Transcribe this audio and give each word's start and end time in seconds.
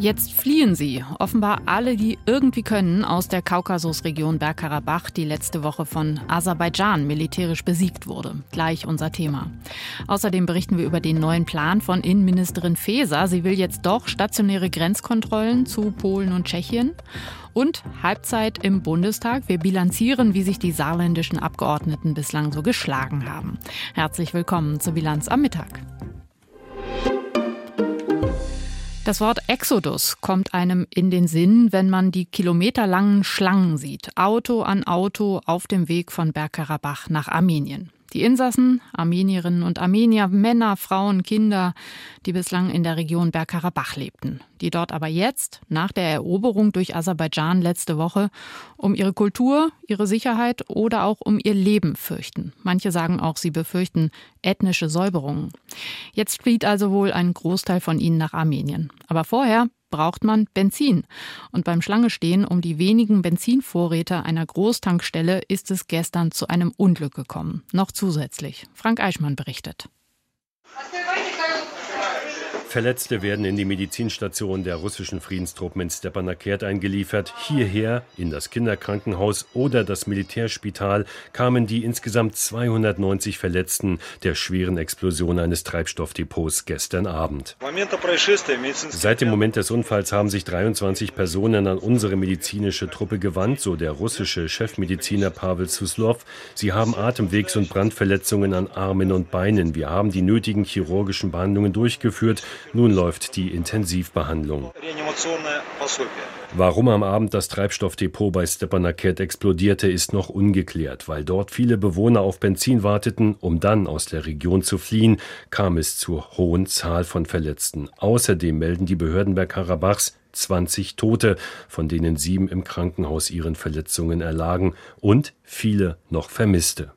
Jetzt 0.00 0.32
fliehen 0.32 0.74
sie, 0.74 1.04
offenbar 1.18 1.60
alle, 1.66 1.94
die 1.94 2.18
irgendwie 2.24 2.62
können, 2.62 3.04
aus 3.04 3.28
der 3.28 3.42
Kaukasusregion 3.42 4.38
Bergkarabach, 4.38 5.10
die 5.10 5.26
letzte 5.26 5.62
Woche 5.62 5.84
von 5.84 6.18
Aserbaidschan 6.26 7.06
militärisch 7.06 7.66
besiegt 7.66 8.06
wurde. 8.06 8.36
Gleich 8.50 8.86
unser 8.86 9.12
Thema. 9.12 9.50
Außerdem 10.06 10.46
berichten 10.46 10.78
wir 10.78 10.86
über 10.86 11.00
den 11.00 11.20
neuen 11.20 11.44
Plan 11.44 11.82
von 11.82 12.00
Innenministerin 12.00 12.76
Faeser. 12.76 13.28
Sie 13.28 13.44
will 13.44 13.52
jetzt 13.52 13.84
doch 13.84 14.08
stationäre 14.08 14.70
Grenzkontrollen 14.70 15.66
zu 15.66 15.90
Polen 15.90 16.32
und 16.32 16.46
Tschechien. 16.46 16.92
Und 17.52 17.82
Halbzeit 18.02 18.64
im 18.64 18.80
Bundestag. 18.80 19.48
Wir 19.48 19.58
bilanzieren, 19.58 20.32
wie 20.32 20.42
sich 20.42 20.58
die 20.58 20.72
saarländischen 20.72 21.38
Abgeordneten 21.38 22.14
bislang 22.14 22.54
so 22.54 22.62
geschlagen 22.62 23.28
haben. 23.28 23.58
Herzlich 23.92 24.32
willkommen 24.32 24.80
zur 24.80 24.94
Bilanz 24.94 25.28
am 25.28 25.42
Mittag. 25.42 25.82
Das 29.02 29.22
Wort 29.22 29.38
Exodus 29.46 30.20
kommt 30.20 30.52
einem 30.52 30.86
in 30.90 31.10
den 31.10 31.26
Sinn, 31.26 31.72
wenn 31.72 31.88
man 31.88 32.12
die 32.12 32.26
kilometerlangen 32.26 33.24
Schlangen 33.24 33.78
sieht. 33.78 34.10
Auto 34.16 34.60
an 34.60 34.84
Auto 34.84 35.40
auf 35.46 35.66
dem 35.66 35.88
Weg 35.88 36.12
von 36.12 36.34
Bergkarabach 36.34 37.08
nach 37.08 37.26
Armenien. 37.26 37.90
Die 38.12 38.22
Insassen, 38.22 38.80
Armenierinnen 38.92 39.62
und 39.62 39.78
Armenier, 39.78 40.26
Männer, 40.26 40.76
Frauen, 40.76 41.22
Kinder, 41.22 41.74
die 42.26 42.32
bislang 42.32 42.70
in 42.70 42.82
der 42.82 42.96
Region 42.96 43.30
Bergkarabach 43.30 43.94
lebten, 43.94 44.40
die 44.60 44.70
dort 44.70 44.92
aber 44.92 45.06
jetzt, 45.06 45.60
nach 45.68 45.92
der 45.92 46.04
Eroberung 46.04 46.72
durch 46.72 46.96
Aserbaidschan 46.96 47.62
letzte 47.62 47.98
Woche, 47.98 48.30
um 48.76 48.94
ihre 48.94 49.12
Kultur, 49.12 49.70
ihre 49.86 50.08
Sicherheit 50.08 50.68
oder 50.68 51.04
auch 51.04 51.18
um 51.20 51.38
ihr 51.42 51.54
Leben 51.54 51.94
fürchten. 51.94 52.52
Manche 52.62 52.90
sagen 52.90 53.20
auch, 53.20 53.36
sie 53.36 53.52
befürchten 53.52 54.10
ethnische 54.42 54.88
Säuberungen. 54.88 55.52
Jetzt 56.12 56.42
flieht 56.42 56.64
also 56.64 56.90
wohl 56.90 57.12
ein 57.12 57.32
Großteil 57.32 57.80
von 57.80 58.00
ihnen 58.00 58.18
nach 58.18 58.32
Armenien. 58.32 58.92
Aber 59.06 59.22
vorher 59.22 59.68
braucht 59.90 60.24
man 60.24 60.46
Benzin. 60.54 61.04
Und 61.52 61.64
beim 61.64 61.82
Schlangestehen 61.82 62.44
um 62.44 62.60
die 62.60 62.78
wenigen 62.78 63.22
Benzinvorräte 63.22 64.24
einer 64.24 64.46
Großtankstelle 64.46 65.42
ist 65.48 65.70
es 65.70 65.86
gestern 65.86 66.30
zu 66.30 66.48
einem 66.48 66.72
Unglück 66.76 67.14
gekommen. 67.14 67.64
Noch 67.72 67.92
zusätzlich. 67.92 68.66
Frank 68.74 69.00
Eichmann 69.00 69.36
berichtet. 69.36 69.88
Verletzte 72.70 73.20
werden 73.20 73.44
in 73.44 73.56
die 73.56 73.64
Medizinstation 73.64 74.62
der 74.62 74.76
russischen 74.76 75.20
Friedenstruppen 75.20 75.82
in 75.82 75.90
Stepanakert 75.90 76.62
eingeliefert. 76.62 77.34
Hierher, 77.48 78.04
in 78.16 78.30
das 78.30 78.50
Kinderkrankenhaus 78.50 79.48
oder 79.54 79.82
das 79.82 80.06
Militärspital, 80.06 81.04
kamen 81.32 81.66
die 81.66 81.82
insgesamt 81.82 82.36
290 82.36 83.38
Verletzten 83.38 83.98
der 84.22 84.36
schweren 84.36 84.78
Explosion 84.78 85.40
eines 85.40 85.64
Treibstoffdepots 85.64 86.64
gestern 86.64 87.08
Abend. 87.08 87.56
Seit 88.90 89.20
dem 89.20 89.30
Moment 89.30 89.56
des 89.56 89.72
Unfalls 89.72 90.12
haben 90.12 90.30
sich 90.30 90.44
23 90.44 91.16
Personen 91.16 91.66
an 91.66 91.76
unsere 91.76 92.14
medizinische 92.14 92.88
Truppe 92.88 93.18
gewandt, 93.18 93.58
so 93.58 93.74
der 93.74 93.90
russische 93.90 94.48
Chefmediziner 94.48 95.30
Pavel 95.30 95.68
Suslov. 95.68 96.24
Sie 96.54 96.72
haben 96.72 96.94
Atemwegs- 96.94 97.56
und 97.56 97.68
Brandverletzungen 97.68 98.54
an 98.54 98.68
Armen 98.68 99.10
und 99.10 99.32
Beinen. 99.32 99.74
Wir 99.74 99.90
haben 99.90 100.12
die 100.12 100.22
nötigen 100.22 100.62
chirurgischen 100.62 101.32
Behandlungen 101.32 101.72
durchgeführt. 101.72 102.44
Nun 102.72 102.92
läuft 102.92 103.36
die 103.36 103.48
Intensivbehandlung. 103.48 104.72
Warum 106.54 106.88
am 106.88 107.02
Abend 107.02 107.34
das 107.34 107.48
Treibstoffdepot 107.48 108.32
bei 108.32 108.46
Stepanakert 108.46 109.20
explodierte, 109.20 109.90
ist 109.90 110.12
noch 110.12 110.28
ungeklärt. 110.28 111.08
Weil 111.08 111.24
dort 111.24 111.50
viele 111.50 111.78
Bewohner 111.78 112.20
auf 112.20 112.40
Benzin 112.40 112.82
warteten, 112.82 113.36
um 113.40 113.60
dann 113.60 113.86
aus 113.86 114.06
der 114.06 114.26
Region 114.26 114.62
zu 114.62 114.78
fliehen, 114.78 115.20
kam 115.50 115.78
es 115.78 115.98
zur 115.98 116.32
hohen 116.36 116.66
Zahl 116.66 117.04
von 117.04 117.26
Verletzten. 117.26 117.88
Außerdem 117.98 118.58
melden 118.58 118.86
die 118.86 118.96
Behörden 118.96 119.34
Bergkarabachs 119.34 120.16
20 120.32 120.96
Tote, 120.96 121.36
von 121.68 121.88
denen 121.88 122.16
sieben 122.16 122.48
im 122.48 122.64
Krankenhaus 122.64 123.30
ihren 123.30 123.56
Verletzungen 123.56 124.20
erlagen 124.20 124.74
und 125.00 125.34
viele 125.42 125.98
noch 126.08 126.30
Vermisste. 126.30 126.92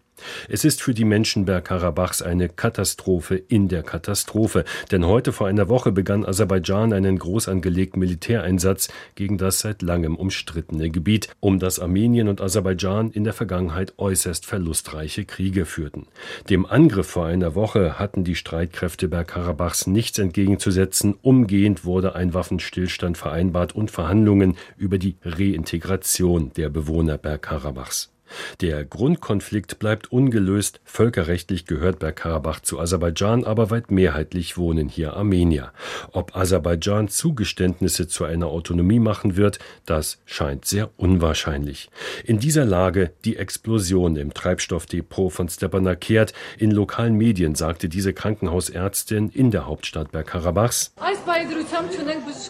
Es 0.49 0.63
ist 0.65 0.81
für 0.81 0.93
die 0.93 1.05
Menschen 1.05 1.45
Bergkarabachs 1.45 2.21
eine 2.21 2.49
Katastrophe 2.49 3.35
in 3.35 3.67
der 3.67 3.83
Katastrophe, 3.83 4.65
denn 4.91 5.05
heute 5.05 5.33
vor 5.33 5.47
einer 5.47 5.69
Woche 5.69 5.91
begann 5.91 6.25
Aserbaidschan 6.25 6.93
einen 6.93 7.17
groß 7.19 7.47
angelegten 7.47 7.99
Militäreinsatz 7.99 8.89
gegen 9.15 9.37
das 9.37 9.59
seit 9.59 9.81
langem 9.81 10.15
umstrittene 10.15 10.89
Gebiet, 10.89 11.29
um 11.39 11.59
das 11.59 11.79
Armenien 11.79 12.27
und 12.27 12.41
Aserbaidschan 12.41 13.11
in 13.11 13.23
der 13.23 13.33
Vergangenheit 13.33 13.93
äußerst 13.97 14.45
verlustreiche 14.45 15.25
Kriege 15.25 15.65
führten. 15.65 16.07
Dem 16.49 16.65
Angriff 16.65 17.07
vor 17.07 17.25
einer 17.25 17.55
Woche 17.55 17.99
hatten 17.99 18.23
die 18.23 18.35
Streitkräfte 18.35 19.07
Bergkarabachs 19.07 19.87
nichts 19.87 20.19
entgegenzusetzen, 20.19 21.15
umgehend 21.21 21.85
wurde 21.85 22.15
ein 22.15 22.33
Waffenstillstand 22.33 23.17
vereinbart 23.17 23.75
und 23.75 23.91
Verhandlungen 23.91 24.57
über 24.77 24.97
die 24.97 25.17
Reintegration 25.23 26.51
der 26.53 26.69
Bewohner 26.69 27.17
Bergkarabachs. 27.17 28.12
Der 28.61 28.85
Grundkonflikt 28.85 29.79
bleibt 29.79 30.11
ungelöst. 30.11 30.79
Völkerrechtlich 30.83 31.65
gehört 31.65 31.99
Bergkarabach 31.99 32.59
zu 32.59 32.79
Aserbaidschan, 32.79 33.43
aber 33.43 33.69
weit 33.69 33.91
mehrheitlich 33.91 34.57
wohnen 34.57 34.89
hier 34.89 35.13
Armenier. 35.13 35.71
Ob 36.11 36.35
Aserbaidschan 36.35 37.07
Zugeständnisse 37.07 38.07
zu 38.07 38.25
einer 38.25 38.47
Autonomie 38.47 38.99
machen 38.99 39.35
wird, 39.35 39.59
das 39.85 40.19
scheint 40.25 40.65
sehr 40.65 40.89
unwahrscheinlich. 40.97 41.89
In 42.23 42.39
dieser 42.39 42.65
Lage 42.65 43.11
die 43.25 43.37
Explosion 43.37 44.15
im 44.15 44.33
Treibstoffdepot 44.33 45.31
von 45.31 45.49
Stepanakert. 45.49 46.33
In 46.57 46.71
lokalen 46.71 47.15
Medien 47.15 47.55
sagte 47.55 47.89
diese 47.89 48.13
Krankenhausärztin 48.13 49.29
in 49.29 49.51
der 49.51 49.67
Hauptstadt 49.67 50.11
Bergkarabachs, 50.11 50.93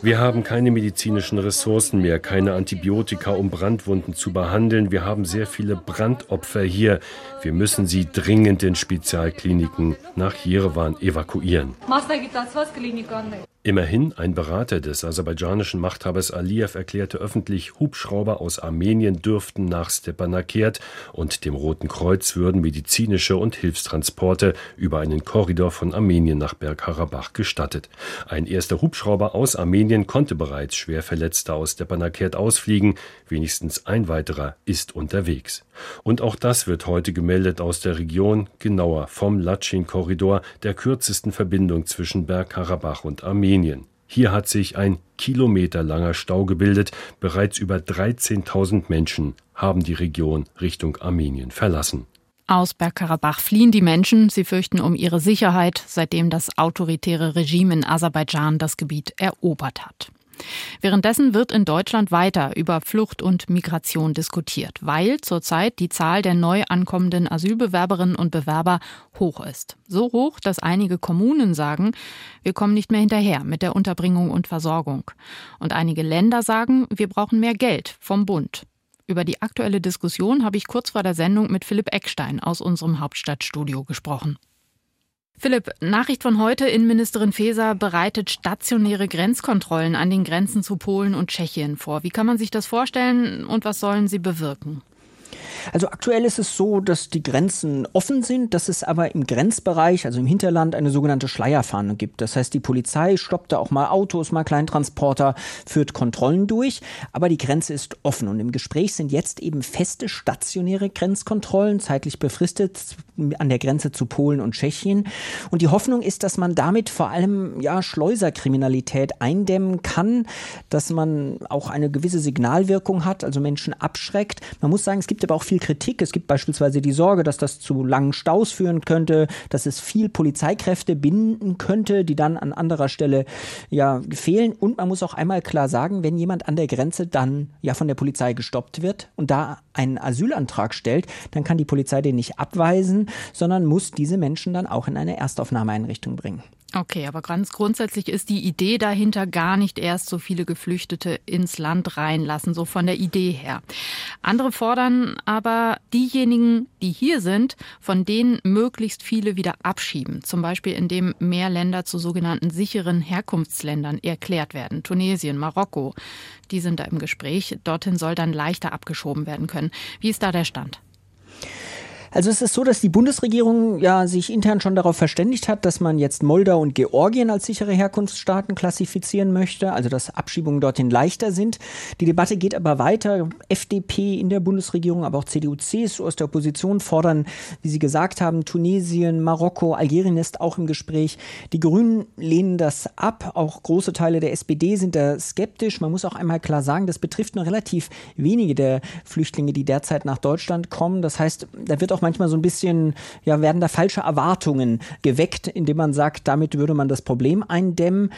wir 0.01 0.19
haben 0.19 0.43
keine 0.43 0.71
medizinischen 0.71 1.39
Ressourcen 1.39 2.01
mehr, 2.01 2.19
keine 2.19 2.53
Antibiotika, 2.53 3.31
um 3.31 3.49
Brandwunden 3.49 4.13
zu 4.13 4.33
behandeln. 4.33 4.91
Wir 4.91 5.05
haben 5.05 5.25
sehr 5.25 5.47
viele 5.47 5.72
viele 5.73 5.75
Brandopfer 5.75 6.63
hier. 6.63 6.99
Wir 7.41 7.53
müssen 7.53 7.87
sie 7.87 8.07
dringend 8.11 8.63
in 8.63 8.75
Spezialkliniken 8.75 9.95
nach 10.15 10.35
Jerewan 10.45 10.95
evakuieren. 11.01 11.75
Immerhin, 13.65 14.11
ein 14.17 14.33
Berater 14.33 14.81
des 14.81 15.05
aserbaidschanischen 15.05 15.79
Machthabers 15.79 16.31
Aliyev 16.31 16.75
erklärte 16.77 17.19
öffentlich, 17.19 17.79
Hubschrauber 17.79 18.41
aus 18.41 18.59
Armenien 18.59 19.21
dürften 19.21 19.63
nach 19.63 19.89
Stepanakert 19.89 20.81
und 21.13 21.45
dem 21.45 21.55
Roten 21.55 21.87
Kreuz 21.87 22.35
würden 22.35 22.59
medizinische 22.59 23.37
und 23.37 23.55
Hilfstransporte 23.55 24.53
über 24.75 24.99
einen 24.99 25.23
Korridor 25.23 25.71
von 25.71 25.93
Armenien 25.93 26.37
nach 26.37 26.55
Bergkarabach 26.55 27.31
gestattet. 27.31 27.87
Ein 28.27 28.47
erster 28.47 28.81
Hubschrauber 28.81 29.33
aus 29.33 29.55
Armenien 29.55 30.07
konnte 30.07 30.35
bereits 30.35 30.75
schwer 30.75 31.01
Verletzte 31.01 31.53
aus 31.53 31.71
Stepanakert 31.71 32.35
ausfliegen, 32.35 32.95
wenigstens 33.29 33.85
ein 33.85 34.09
weiterer 34.09 34.57
ist 34.65 34.93
unterwegs. 34.93 35.63
Und 36.03 36.19
auch 36.19 36.35
das 36.35 36.67
wird 36.67 36.85
heute 36.85 37.13
gemeldet 37.13 37.61
aus 37.61 37.79
der 37.79 37.97
Region, 37.97 38.49
genauer 38.59 39.07
vom 39.07 39.39
Latschin-Korridor, 39.39 40.41
der 40.63 40.73
kürzesten 40.73 41.31
Verbindung 41.31 41.85
zwischen 41.85 42.25
Bergkarabach 42.25 43.05
und 43.05 43.23
Armenien. 43.23 43.52
Armenien. 43.53 43.85
Hier 44.07 44.31
hat 44.31 44.47
sich 44.47 44.77
ein 44.77 44.97
kilometerlanger 45.17 46.15
Stau 46.15 46.45
gebildet. 46.45 46.91
Bereits 47.19 47.59
über 47.59 47.75
13.000 47.75 48.85
Menschen 48.87 49.35
haben 49.53 49.83
die 49.83 49.93
Region 49.93 50.45
Richtung 50.59 50.97
Armenien 50.97 51.51
verlassen. 51.51 52.07
Aus 52.47 52.73
Bergkarabach 52.73 53.39
fliehen 53.39 53.71
die 53.71 53.81
Menschen. 53.81 54.29
Sie 54.29 54.43
fürchten 54.43 54.81
um 54.81 54.95
ihre 54.95 55.19
Sicherheit, 55.19 55.83
seitdem 55.85 56.31
das 56.31 56.57
autoritäre 56.57 57.35
Regime 57.35 57.73
in 57.75 57.85
Aserbaidschan 57.85 58.57
das 58.57 58.75
Gebiet 58.75 59.13
erobert 59.17 59.85
hat. 59.85 60.11
Währenddessen 60.81 61.33
wird 61.33 61.51
in 61.51 61.65
Deutschland 61.65 62.11
weiter 62.11 62.55
über 62.55 62.81
Flucht 62.81 63.21
und 63.21 63.49
Migration 63.49 64.13
diskutiert, 64.13 64.79
weil 64.81 65.19
zurzeit 65.21 65.79
die 65.79 65.89
Zahl 65.89 66.21
der 66.21 66.33
neu 66.33 66.63
ankommenden 66.69 67.31
Asylbewerberinnen 67.31 68.15
und 68.15 68.31
Bewerber 68.31 68.79
hoch 69.19 69.39
ist. 69.45 69.77
So 69.87 70.11
hoch, 70.11 70.39
dass 70.39 70.59
einige 70.59 70.97
Kommunen 70.97 71.53
sagen, 71.53 71.91
wir 72.41 72.53
kommen 72.53 72.73
nicht 72.73 72.91
mehr 72.91 73.01
hinterher 73.01 73.43
mit 73.43 73.61
der 73.61 73.75
Unterbringung 73.75 74.31
und 74.31 74.47
Versorgung. 74.47 75.03
Und 75.59 75.73
einige 75.73 76.01
Länder 76.01 76.41
sagen, 76.41 76.87
wir 76.89 77.07
brauchen 77.07 77.39
mehr 77.39 77.53
Geld 77.53 77.95
vom 77.99 78.25
Bund. 78.25 78.63
Über 79.05 79.25
die 79.25 79.41
aktuelle 79.41 79.81
Diskussion 79.81 80.45
habe 80.45 80.57
ich 80.57 80.67
kurz 80.67 80.91
vor 80.91 81.03
der 81.03 81.13
Sendung 81.13 81.51
mit 81.51 81.65
Philipp 81.65 81.93
Eckstein 81.93 82.39
aus 82.39 82.61
unserem 82.61 82.99
Hauptstadtstudio 82.99 83.83
gesprochen. 83.83 84.37
Philipp, 85.37 85.71
Nachricht 85.81 86.23
von 86.23 86.39
heute, 86.39 86.67
Innenministerin 86.67 87.33
Faeser 87.33 87.75
bereitet 87.75 88.29
stationäre 88.29 89.07
Grenzkontrollen 89.07 89.95
an 89.95 90.09
den 90.09 90.23
Grenzen 90.23 90.63
zu 90.63 90.77
Polen 90.77 91.15
und 91.15 91.29
Tschechien 91.29 91.75
vor. 91.75 92.03
Wie 92.03 92.11
kann 92.11 92.25
man 92.25 92.37
sich 92.37 92.51
das 92.51 92.65
vorstellen 92.65 93.45
und 93.45 93.65
was 93.65 93.79
sollen 93.79 94.07
sie 94.07 94.19
bewirken? 94.19 94.81
Also 95.71 95.87
aktuell 95.87 96.25
ist 96.25 96.39
es 96.39 96.57
so, 96.57 96.79
dass 96.79 97.09
die 97.09 97.23
Grenzen 97.23 97.87
offen 97.93 98.23
sind, 98.23 98.53
dass 98.53 98.69
es 98.69 98.83
aber 98.83 99.13
im 99.13 99.25
Grenzbereich, 99.25 100.05
also 100.05 100.19
im 100.19 100.25
Hinterland, 100.25 100.75
eine 100.75 100.89
sogenannte 100.89 101.27
Schleierfahne 101.27 101.95
gibt. 101.95 102.21
Das 102.21 102.35
heißt, 102.35 102.53
die 102.53 102.59
Polizei 102.59 103.17
stoppt 103.17 103.51
da 103.51 103.57
auch 103.57 103.71
mal 103.71 103.89
Autos, 103.89 104.31
mal 104.31 104.43
Kleintransporter, 104.43 105.35
führt 105.65 105.93
Kontrollen 105.93 106.47
durch, 106.47 106.81
aber 107.11 107.29
die 107.29 107.37
Grenze 107.37 107.73
ist 107.73 107.97
offen 108.03 108.27
und 108.27 108.39
im 108.39 108.51
Gespräch 108.51 108.93
sind 108.93 109.11
jetzt 109.11 109.39
eben 109.39 109.61
feste 109.61 110.09
stationäre 110.09 110.89
Grenzkontrollen, 110.89 111.79
zeitlich 111.79 112.19
befristet 112.19 112.97
an 113.37 113.49
der 113.49 113.59
Grenze 113.59 113.91
zu 113.91 114.05
Polen 114.05 114.41
und 114.41 114.53
Tschechien. 114.53 115.07
Und 115.51 115.61
die 115.61 115.67
Hoffnung 115.67 116.01
ist, 116.01 116.23
dass 116.23 116.37
man 116.37 116.55
damit 116.55 116.89
vor 116.89 117.09
allem 117.09 117.61
ja 117.61 117.83
Schleuserkriminalität 117.83 119.21
eindämmen 119.21 119.81
kann, 119.81 120.25
dass 120.69 120.89
man 120.89 121.37
auch 121.49 121.69
eine 121.69 121.91
gewisse 121.91 122.19
Signalwirkung 122.19 123.05
hat, 123.05 123.23
also 123.23 123.39
Menschen 123.39 123.73
abschreckt. 123.73 124.41
Man 124.61 124.71
muss 124.71 124.83
sagen, 124.83 124.99
es 124.99 125.07
gibt 125.07 125.23
aber 125.23 125.35
auch 125.35 125.43
viel 125.53 125.59
Kritik. 125.59 126.01
Es 126.01 126.11
gibt 126.11 126.25
beispielsweise 126.25 126.81
die 126.81 126.91
Sorge, 126.91 127.23
dass 127.23 127.37
das 127.37 127.59
zu 127.59 127.83
langen 127.83 128.13
Staus 128.13 128.51
führen 128.51 128.81
könnte, 128.81 129.27
dass 129.49 129.67
es 129.67 129.79
viel 129.79 130.09
Polizeikräfte 130.09 130.95
binden 130.95 131.59
könnte, 131.59 132.03
die 132.05 132.15
dann 132.15 132.37
an 132.37 132.53
anderer 132.53 132.89
Stelle 132.89 133.25
ja 133.69 134.01
fehlen. 134.11 134.53
Und 134.53 134.77
man 134.77 134.87
muss 134.87 135.03
auch 135.03 135.13
einmal 135.13 135.43
klar 135.43 135.69
sagen, 135.69 136.03
wenn 136.03 136.17
jemand 136.17 136.47
an 136.47 136.55
der 136.55 136.65
Grenze 136.65 137.05
dann 137.05 137.51
ja 137.61 137.75
von 137.75 137.87
der 137.87 137.95
Polizei 137.95 138.33
gestoppt 138.33 138.81
wird 138.81 139.09
und 139.15 139.29
da 139.29 139.59
einen 139.73 139.99
Asylantrag 139.99 140.73
stellt, 140.73 141.05
dann 141.31 141.43
kann 141.43 141.57
die 141.57 141.65
Polizei 141.65 142.01
den 142.01 142.15
nicht 142.15 142.39
abweisen, 142.39 143.09
sondern 143.31 143.65
muss 143.65 143.91
diese 143.91 144.17
Menschen 144.17 144.53
dann 144.53 144.65
auch 144.65 144.87
in 144.87 144.97
eine 144.97 145.17
Erstaufnahmeeinrichtung 145.17 146.15
bringen. 146.15 146.41
Okay, 146.75 147.05
aber 147.05 147.21
ganz 147.21 147.51
grundsätzlich 147.51 148.09
ist 148.09 148.29
die 148.29 148.39
Idee 148.39 148.79
dahinter 148.79 149.27
gar 149.27 149.57
nicht 149.57 149.77
erst 149.77 150.09
so 150.09 150.17
viele 150.17 150.43
Geflüchtete 150.43 151.19
ins 151.27 151.59
Land 151.59 151.97
reinlassen, 151.97 152.55
so 152.55 152.65
von 152.65 152.87
der 152.87 152.97
Idee 152.97 153.29
her. 153.29 153.61
Andere 154.23 154.51
fordern 154.51 155.15
aber 155.25 155.77
diejenigen, 155.93 156.67
die 156.81 156.91
hier 156.91 157.21
sind, 157.21 157.57
von 157.79 158.05
denen 158.05 158.39
möglichst 158.43 159.03
viele 159.03 159.35
wieder 159.35 159.53
abschieben. 159.61 160.23
Zum 160.23 160.41
Beispiel 160.41 160.73
indem 160.73 161.13
mehr 161.19 161.51
Länder 161.51 161.85
zu 161.85 161.99
sogenannten 161.99 162.49
sicheren 162.49 163.01
Herkunftsländern 163.01 163.99
erklärt 163.99 164.55
werden. 164.55 164.81
Tunesien, 164.81 165.37
Marokko, 165.37 165.93
die 166.49 166.59
sind 166.59 166.79
da 166.79 166.85
im 166.85 166.97
Gespräch. 166.97 167.55
Dorthin 167.63 167.97
soll 167.97 168.15
dann 168.15 168.33
leichter 168.33 168.73
abgeschoben 168.73 169.27
werden 169.27 169.45
können. 169.45 169.69
Wie 169.99 170.09
ist 170.09 170.23
da 170.23 170.31
der 170.31 170.43
Stand? 170.43 170.79
Also 172.13 172.29
es 172.29 172.43
ist 172.43 172.53
so, 172.53 172.63
dass 172.63 172.79
die 172.79 172.89
Bundesregierung 172.89 173.79
ja 173.79 174.05
sich 174.05 174.31
intern 174.31 174.61
schon 174.61 174.75
darauf 174.75 174.95
verständigt 174.95 175.47
hat, 175.47 175.65
dass 175.65 175.79
man 175.79 175.97
jetzt 175.97 176.21
Moldau 176.21 176.61
und 176.61 176.75
Georgien 176.75 177.31
als 177.31 177.47
sichere 177.47 177.71
Herkunftsstaaten 177.71 178.53
klassifizieren 178.53 179.33
möchte, 179.33 179.73
also 179.73 179.89
dass 179.89 180.11
Abschiebungen 180.11 180.61
dorthin 180.61 180.91
leichter 180.91 181.31
sind. 181.31 181.57
Die 181.99 182.05
Debatte 182.05 182.37
geht 182.37 182.53
aber 182.53 182.77
weiter. 182.77 183.29
FDP 183.49 184.19
in 184.19 184.29
der 184.29 184.41
Bundesregierung, 184.41 185.03
aber 185.05 185.17
auch 185.17 185.23
CDU, 185.23 185.55
CSU 185.55 186.05
aus 186.05 186.15
der 186.15 186.25
Opposition 186.25 186.81
fordern, 186.81 187.25
wie 187.63 187.69
Sie 187.69 187.79
gesagt 187.79 188.21
haben, 188.21 188.45
Tunesien, 188.45 189.23
Marokko, 189.23 189.73
Algerien 189.73 190.17
ist 190.17 190.39
auch 190.39 190.59
im 190.59 190.67
Gespräch. 190.67 191.17
Die 191.51 191.59
Grünen 191.59 192.05
lehnen 192.15 192.59
das 192.59 192.95
ab. 192.95 193.31
Auch 193.33 193.63
große 193.63 193.91
Teile 193.91 194.19
der 194.19 194.33
SPD 194.33 194.75
sind 194.75 194.95
da 194.95 195.19
skeptisch. 195.19 195.81
Man 195.81 195.89
muss 195.89 196.05
auch 196.05 196.15
einmal 196.15 196.39
klar 196.39 196.61
sagen, 196.61 196.85
das 196.85 196.99
betrifft 196.99 197.35
nur 197.35 197.47
relativ 197.47 197.89
wenige 198.17 198.53
der 198.53 198.81
Flüchtlinge, 199.03 199.51
die 199.51 199.63
derzeit 199.63 200.05
nach 200.05 200.19
Deutschland 200.19 200.69
kommen. 200.69 201.01
Das 201.01 201.17
heißt, 201.17 201.47
da 201.65 201.81
wird 201.81 201.91
auch 201.91 202.02
manchmal 202.03 202.29
so 202.29 202.37
ein 202.37 202.43
bisschen, 202.43 202.93
ja, 203.23 203.41
werden 203.41 203.59
da 203.59 203.67
falsche 203.67 204.01
Erwartungen 204.01 204.79
geweckt, 205.01 205.47
indem 205.47 205.77
man 205.77 205.93
sagt, 205.93 206.27
damit 206.27 206.57
würde 206.57 206.75
man 206.75 206.87
das 206.87 207.01
Problem 207.01 207.43
eindämmen. 207.47 208.11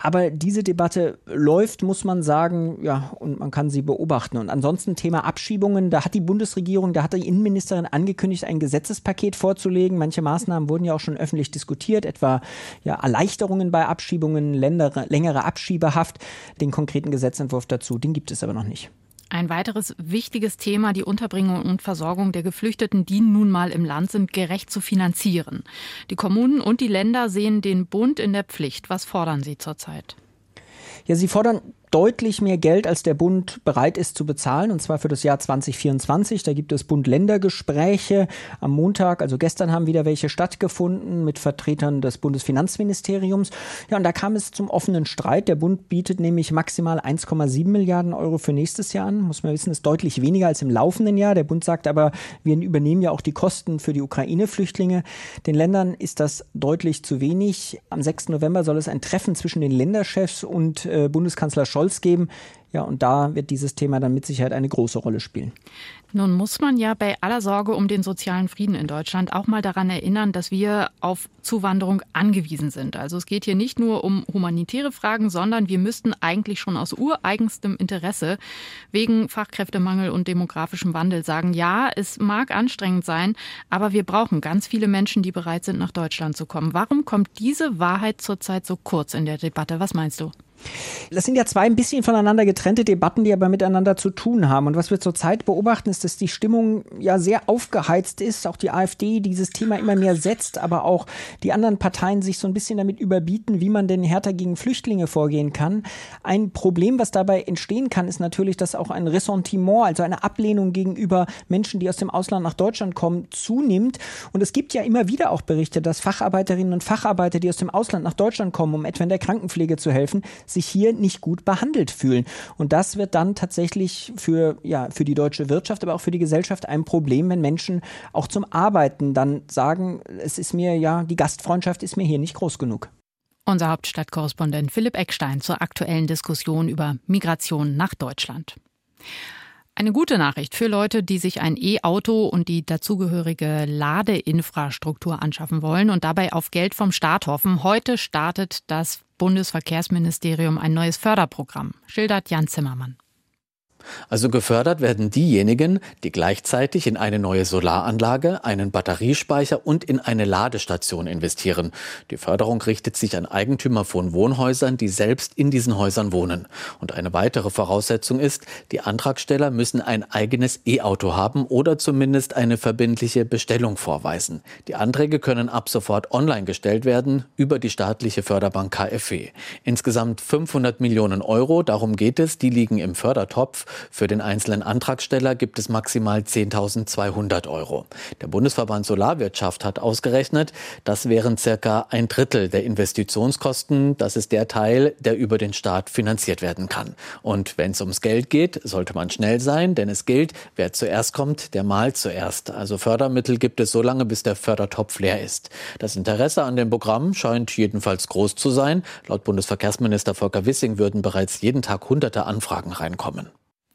Aber 0.00 0.30
diese 0.30 0.62
Debatte 0.62 1.18
läuft, 1.26 1.82
muss 1.82 2.04
man 2.04 2.22
sagen, 2.22 2.78
ja, 2.82 3.12
und 3.20 3.38
man 3.38 3.50
kann 3.50 3.68
sie 3.68 3.82
beobachten. 3.82 4.38
Und 4.38 4.48
ansonsten 4.48 4.96
Thema 4.96 5.24
Abschiebungen, 5.24 5.90
da 5.90 6.04
hat 6.04 6.14
die 6.14 6.20
Bundesregierung, 6.20 6.92
da 6.92 7.02
hat 7.02 7.12
die 7.12 7.26
Innenministerin 7.26 7.86
angekündigt, 7.86 8.44
ein 8.44 8.58
Gesetzespaket 8.58 9.36
vorzulegen. 9.36 9.98
Manche 9.98 10.22
Maßnahmen 10.22 10.68
wurden 10.68 10.84
ja 10.84 10.94
auch 10.94 11.00
schon 11.00 11.16
öffentlich 11.16 11.50
diskutiert, 11.50 12.06
etwa 12.06 12.40
ja, 12.84 12.94
Erleichterungen 12.94 13.70
bei 13.70 13.86
Abschiebungen, 13.86 14.54
längere, 14.54 15.04
längere 15.08 15.44
Abschiebehaft. 15.44 16.18
Den 16.60 16.70
konkreten 16.70 17.10
Gesetzentwurf 17.10 17.66
dazu, 17.66 17.98
den 17.98 18.14
gibt 18.14 18.30
es 18.30 18.42
aber 18.42 18.54
noch 18.54 18.64
nicht. 18.64 18.90
Ein 19.32 19.48
weiteres 19.48 19.94
wichtiges 19.96 20.58
Thema, 20.58 20.92
die 20.92 21.04
Unterbringung 21.04 21.62
und 21.62 21.80
Versorgung 21.80 22.32
der 22.32 22.42
Geflüchteten, 22.42 23.06
die 23.06 23.22
nun 23.22 23.48
mal 23.48 23.70
im 23.70 23.82
Land 23.82 24.10
sind, 24.10 24.34
gerecht 24.34 24.68
zu 24.68 24.82
finanzieren. 24.82 25.64
Die 26.10 26.16
Kommunen 26.16 26.60
und 26.60 26.82
die 26.82 26.88
Länder 26.88 27.30
sehen 27.30 27.62
den 27.62 27.86
Bund 27.86 28.20
in 28.20 28.34
der 28.34 28.44
Pflicht. 28.44 28.90
Was 28.90 29.06
fordern 29.06 29.42
Sie 29.42 29.56
zurzeit? 29.56 30.16
Ja, 31.06 31.14
sie 31.14 31.28
fordern 31.28 31.62
deutlich 31.92 32.40
mehr 32.40 32.56
Geld, 32.56 32.86
als 32.86 33.02
der 33.02 33.12
Bund 33.12 33.60
bereit 33.66 33.98
ist 33.98 34.16
zu 34.16 34.24
bezahlen, 34.24 34.70
und 34.70 34.80
zwar 34.80 34.98
für 34.98 35.08
das 35.08 35.22
Jahr 35.22 35.38
2024. 35.38 36.42
Da 36.42 36.54
gibt 36.54 36.72
es 36.72 36.84
Bund-Länder-Gespräche. 36.84 38.28
Am 38.60 38.70
Montag, 38.70 39.20
also 39.20 39.36
gestern, 39.36 39.70
haben 39.72 39.86
wieder 39.86 40.06
welche 40.06 40.30
stattgefunden 40.30 41.22
mit 41.22 41.38
Vertretern 41.38 42.00
des 42.00 42.16
Bundesfinanzministeriums. 42.16 43.50
Ja, 43.90 43.98
und 43.98 44.04
da 44.04 44.12
kam 44.12 44.36
es 44.36 44.52
zum 44.52 44.70
offenen 44.70 45.04
Streit. 45.04 45.48
Der 45.48 45.54
Bund 45.54 45.90
bietet 45.90 46.18
nämlich 46.18 46.50
maximal 46.50 46.98
1,7 46.98 47.68
Milliarden 47.68 48.14
Euro 48.14 48.38
für 48.38 48.54
nächstes 48.54 48.94
Jahr 48.94 49.06
an. 49.06 49.20
Muss 49.20 49.42
man 49.42 49.52
wissen, 49.52 49.70
ist 49.70 49.84
deutlich 49.84 50.22
weniger 50.22 50.46
als 50.46 50.62
im 50.62 50.70
laufenden 50.70 51.18
Jahr. 51.18 51.34
Der 51.34 51.44
Bund 51.44 51.62
sagt 51.62 51.86
aber, 51.86 52.12
wir 52.42 52.56
übernehmen 52.56 53.02
ja 53.02 53.10
auch 53.10 53.20
die 53.20 53.32
Kosten 53.32 53.80
für 53.80 53.92
die 53.92 54.00
Ukraine-Flüchtlinge. 54.00 55.02
Den 55.46 55.54
Ländern 55.54 55.92
ist 55.92 56.20
das 56.20 56.46
deutlich 56.54 57.04
zu 57.04 57.20
wenig. 57.20 57.82
Am 57.90 58.00
6. 58.00 58.30
November 58.30 58.64
soll 58.64 58.78
es 58.78 58.88
ein 58.88 59.02
Treffen 59.02 59.34
zwischen 59.34 59.60
den 59.60 59.72
Länderchefs 59.72 60.42
und 60.42 60.86
äh, 60.86 61.10
Bundeskanzler 61.10 61.66
Scholz 61.66 61.81
Scholz 61.82 62.00
geben. 62.00 62.28
Ja, 62.72 62.80
und 62.82 63.02
da 63.02 63.34
wird 63.34 63.50
dieses 63.50 63.74
Thema 63.74 64.00
dann 64.00 64.14
mit 64.14 64.24
Sicherheit 64.24 64.54
eine 64.54 64.68
große 64.68 64.98
Rolle 64.98 65.20
spielen. 65.20 65.52
Nun 66.14 66.32
muss 66.32 66.58
man 66.58 66.78
ja 66.78 66.94
bei 66.94 67.16
aller 67.20 67.42
Sorge 67.42 67.74
um 67.74 67.86
den 67.86 68.02
sozialen 68.02 68.48
Frieden 68.48 68.74
in 68.74 68.86
Deutschland 68.86 69.34
auch 69.34 69.46
mal 69.46 69.60
daran 69.60 69.90
erinnern, 69.90 70.32
dass 70.32 70.50
wir 70.50 70.90
auf 71.00 71.28
Zuwanderung 71.42 72.00
angewiesen 72.14 72.70
sind. 72.70 72.96
Also 72.96 73.18
es 73.18 73.26
geht 73.26 73.44
hier 73.44 73.56
nicht 73.56 73.78
nur 73.78 74.04
um 74.04 74.24
humanitäre 74.32 74.90
Fragen, 74.90 75.28
sondern 75.28 75.68
wir 75.68 75.78
müssten 75.78 76.14
eigentlich 76.20 76.60
schon 76.60 76.78
aus 76.78 76.94
ureigenstem 76.94 77.76
Interesse 77.76 78.38
wegen 78.90 79.28
Fachkräftemangel 79.28 80.08
und 80.08 80.26
demografischem 80.26 80.94
Wandel 80.94 81.24
sagen, 81.26 81.52
ja, 81.52 81.90
es 81.94 82.18
mag 82.18 82.50
anstrengend 82.54 83.04
sein, 83.04 83.34
aber 83.68 83.92
wir 83.92 84.04
brauchen 84.04 84.40
ganz 84.40 84.66
viele 84.66 84.88
Menschen, 84.88 85.22
die 85.22 85.32
bereit 85.32 85.66
sind, 85.66 85.78
nach 85.78 85.92
Deutschland 85.92 86.38
zu 86.38 86.46
kommen. 86.46 86.72
Warum 86.72 87.04
kommt 87.04 87.28
diese 87.38 87.78
Wahrheit 87.78 88.22
zurzeit 88.22 88.64
so 88.64 88.76
kurz 88.76 89.12
in 89.12 89.26
der 89.26 89.36
Debatte? 89.36 89.78
Was 89.78 89.92
meinst 89.92 90.20
du? 90.20 90.30
Das 91.10 91.24
sind 91.24 91.34
ja 91.34 91.44
zwei 91.44 91.62
ein 91.62 91.76
bisschen 91.76 92.02
voneinander 92.02 92.44
getrennte 92.44 92.84
Debatten, 92.84 93.24
die 93.24 93.32
aber 93.32 93.48
miteinander 93.48 93.96
zu 93.96 94.10
tun 94.10 94.48
haben. 94.48 94.66
Und 94.66 94.76
was 94.76 94.90
wir 94.90 95.00
zurzeit 95.00 95.44
beobachten, 95.44 95.90
ist, 95.90 96.04
dass 96.04 96.16
die 96.16 96.28
Stimmung 96.28 96.84
ja 96.98 97.18
sehr 97.18 97.48
aufgeheizt 97.48 98.20
ist. 98.20 98.46
Auch 98.46 98.56
die 98.56 98.70
AfD 98.70 99.20
dieses 99.20 99.50
Thema 99.50 99.78
immer 99.78 99.96
mehr 99.96 100.16
setzt, 100.16 100.58
aber 100.58 100.84
auch 100.84 101.06
die 101.42 101.52
anderen 101.52 101.78
Parteien 101.78 102.22
sich 102.22 102.38
so 102.38 102.46
ein 102.46 102.54
bisschen 102.54 102.78
damit 102.78 103.00
überbieten, 103.00 103.60
wie 103.60 103.68
man 103.68 103.88
denn 103.88 104.02
härter 104.02 104.32
gegen 104.32 104.56
Flüchtlinge 104.56 105.06
vorgehen 105.06 105.52
kann. 105.52 105.82
Ein 106.22 106.50
Problem, 106.50 106.98
was 106.98 107.10
dabei 107.10 107.42
entstehen 107.42 107.90
kann, 107.90 108.08
ist 108.08 108.20
natürlich, 108.20 108.56
dass 108.56 108.74
auch 108.74 108.90
ein 108.90 109.06
Ressentiment, 109.06 109.84
also 109.84 110.02
eine 110.02 110.22
Ablehnung 110.24 110.72
gegenüber 110.72 111.26
Menschen, 111.48 111.80
die 111.80 111.88
aus 111.88 111.96
dem 111.96 112.10
Ausland 112.10 112.42
nach 112.42 112.54
Deutschland 112.54 112.94
kommen, 112.94 113.26
zunimmt. 113.30 113.98
Und 114.32 114.42
es 114.42 114.52
gibt 114.52 114.74
ja 114.74 114.82
immer 114.82 115.08
wieder 115.08 115.30
auch 115.30 115.42
Berichte, 115.42 115.82
dass 115.82 116.00
Facharbeiterinnen 116.00 116.72
und 116.72 116.84
Facharbeiter, 116.84 117.40
die 117.40 117.48
aus 117.48 117.56
dem 117.56 117.70
Ausland 117.70 118.04
nach 118.04 118.14
Deutschland 118.14 118.52
kommen, 118.52 118.74
um 118.74 118.84
etwa 118.84 119.02
in 119.02 119.08
der 119.08 119.18
Krankenpflege 119.18 119.76
zu 119.76 119.90
helfen, 119.90 120.22
sich 120.54 120.66
hier 120.66 120.92
nicht 120.92 121.20
gut 121.20 121.44
behandelt 121.44 121.90
fühlen. 121.90 122.24
Und 122.56 122.72
das 122.72 122.96
wird 122.96 123.14
dann 123.14 123.34
tatsächlich 123.34 124.12
für, 124.16 124.58
ja, 124.62 124.88
für 124.90 125.04
die 125.04 125.14
deutsche 125.14 125.48
Wirtschaft, 125.48 125.82
aber 125.82 125.94
auch 125.94 126.00
für 126.00 126.10
die 126.10 126.18
Gesellschaft 126.18 126.68
ein 126.68 126.84
Problem, 126.84 127.28
wenn 127.30 127.40
Menschen 127.40 127.82
auch 128.12 128.26
zum 128.26 128.44
Arbeiten 128.50 129.14
dann 129.14 129.42
sagen, 129.50 130.00
es 130.18 130.38
ist 130.38 130.54
mir 130.54 130.76
ja, 130.76 131.04
die 131.04 131.16
Gastfreundschaft 131.16 131.82
ist 131.82 131.96
mir 131.96 132.04
hier 132.04 132.18
nicht 132.18 132.34
groß 132.34 132.58
genug. 132.58 132.88
Unser 133.44 133.70
Hauptstadtkorrespondent 133.70 134.70
Philipp 134.70 134.96
Eckstein 134.96 135.40
zur 135.40 135.62
aktuellen 135.62 136.06
Diskussion 136.06 136.68
über 136.68 136.96
Migration 137.06 137.76
nach 137.76 137.94
Deutschland. 137.94 138.54
Eine 139.74 139.92
gute 139.92 140.18
Nachricht 140.18 140.54
für 140.54 140.66
Leute, 140.66 141.02
die 141.02 141.18
sich 141.18 141.40
ein 141.40 141.56
E-Auto 141.56 142.26
und 142.26 142.48
die 142.48 142.64
dazugehörige 142.64 143.64
Ladeinfrastruktur 143.66 145.22
anschaffen 145.22 145.62
wollen 145.62 145.88
und 145.88 146.04
dabei 146.04 146.32
auf 146.32 146.50
Geld 146.50 146.74
vom 146.74 146.92
Staat 146.92 147.26
hoffen. 147.26 147.62
Heute 147.62 147.96
startet 147.96 148.70
das 148.70 149.00
Bundesverkehrsministerium 149.16 150.58
ein 150.58 150.74
neues 150.74 150.98
Förderprogramm, 150.98 151.72
schildert 151.86 152.28
Jan 152.28 152.48
Zimmermann. 152.48 152.96
Also 154.08 154.28
gefördert 154.28 154.80
werden 154.80 155.10
diejenigen, 155.10 155.80
die 156.04 156.12
gleichzeitig 156.12 156.86
in 156.86 156.96
eine 156.96 157.18
neue 157.18 157.44
Solaranlage, 157.44 158.44
einen 158.44 158.70
Batteriespeicher 158.70 159.66
und 159.66 159.84
in 159.84 160.00
eine 160.00 160.24
Ladestation 160.24 161.06
investieren. 161.06 161.72
Die 162.10 162.16
Förderung 162.16 162.60
richtet 162.62 162.96
sich 162.96 163.16
an 163.16 163.26
Eigentümer 163.26 163.84
von 163.84 164.12
Wohnhäusern, 164.12 164.76
die 164.76 164.88
selbst 164.88 165.32
in 165.36 165.50
diesen 165.50 165.76
Häusern 165.76 166.12
wohnen. 166.12 166.46
Und 166.80 166.92
eine 166.92 167.12
weitere 167.12 167.50
Voraussetzung 167.50 168.20
ist, 168.20 168.46
die 168.70 168.80
Antragsteller 168.80 169.50
müssen 169.50 169.80
ein 169.80 170.08
eigenes 170.10 170.60
E-Auto 170.66 171.14
haben 171.14 171.46
oder 171.46 171.78
zumindest 171.78 172.36
eine 172.36 172.56
verbindliche 172.56 173.24
Bestellung 173.24 173.76
vorweisen. 173.76 174.42
Die 174.68 174.74
Anträge 174.74 175.18
können 175.18 175.48
ab 175.48 175.68
sofort 175.68 176.12
online 176.12 176.44
gestellt 176.44 176.84
werden 176.84 177.24
über 177.36 177.58
die 177.58 177.70
staatliche 177.70 178.22
Förderbank 178.22 178.72
KfW. 178.72 179.28
Insgesamt 179.64 180.20
500 180.20 180.80
Millionen 180.80 181.22
Euro, 181.22 181.62
darum 181.62 181.96
geht 181.96 182.18
es, 182.18 182.38
die 182.38 182.50
liegen 182.50 182.78
im 182.78 182.94
Fördertopf 182.94 183.66
Für 183.90 184.06
den 184.06 184.20
einzelnen 184.20 184.62
Antragsteller 184.62 185.34
gibt 185.34 185.58
es 185.58 185.68
maximal 185.68 186.20
10.200 186.20 187.48
Euro. 187.48 187.86
Der 188.20 188.26
Bundesverband 188.26 188.86
Solarwirtschaft 188.86 189.64
hat 189.64 189.78
ausgerechnet, 189.78 190.52
das 190.84 191.08
wären 191.08 191.36
circa 191.36 191.86
ein 191.90 192.08
Drittel 192.08 192.48
der 192.48 192.64
Investitionskosten. 192.64 193.96
Das 193.96 194.16
ist 194.16 194.32
der 194.32 194.48
Teil, 194.48 194.94
der 195.00 195.16
über 195.16 195.38
den 195.38 195.52
Staat 195.52 195.90
finanziert 195.90 196.42
werden 196.42 196.68
kann. 196.68 196.94
Und 197.22 197.58
wenn 197.58 197.72
es 197.72 197.80
ums 197.80 198.00
Geld 198.00 198.30
geht, 198.30 198.60
sollte 198.64 198.94
man 198.94 199.10
schnell 199.10 199.40
sein, 199.40 199.74
denn 199.74 199.88
es 199.88 200.04
gilt, 200.04 200.32
wer 200.56 200.72
zuerst 200.72 201.12
kommt, 201.12 201.54
der 201.54 201.64
malt 201.64 201.96
zuerst. 201.96 202.50
Also 202.50 202.78
Fördermittel 202.78 203.38
gibt 203.38 203.60
es 203.60 203.70
so 203.72 203.82
lange, 203.82 204.04
bis 204.04 204.22
der 204.22 204.36
Fördertopf 204.36 204.98
leer 205.00 205.20
ist. 205.20 205.50
Das 205.78 205.96
Interesse 205.96 206.42
an 206.42 206.56
dem 206.56 206.70
Programm 206.70 207.14
scheint 207.14 207.56
jedenfalls 207.56 208.08
groß 208.08 208.34
zu 208.34 208.50
sein. 208.50 208.82
Laut 209.06 209.24
Bundesverkehrsminister 209.24 210.14
Volker 210.14 210.46
Wissing 210.46 210.78
würden 210.78 211.02
bereits 211.02 211.40
jeden 211.40 211.62
Tag 211.62 211.88
hunderte 211.88 212.24
Anfragen 212.26 212.72
reinkommen. 212.72 213.30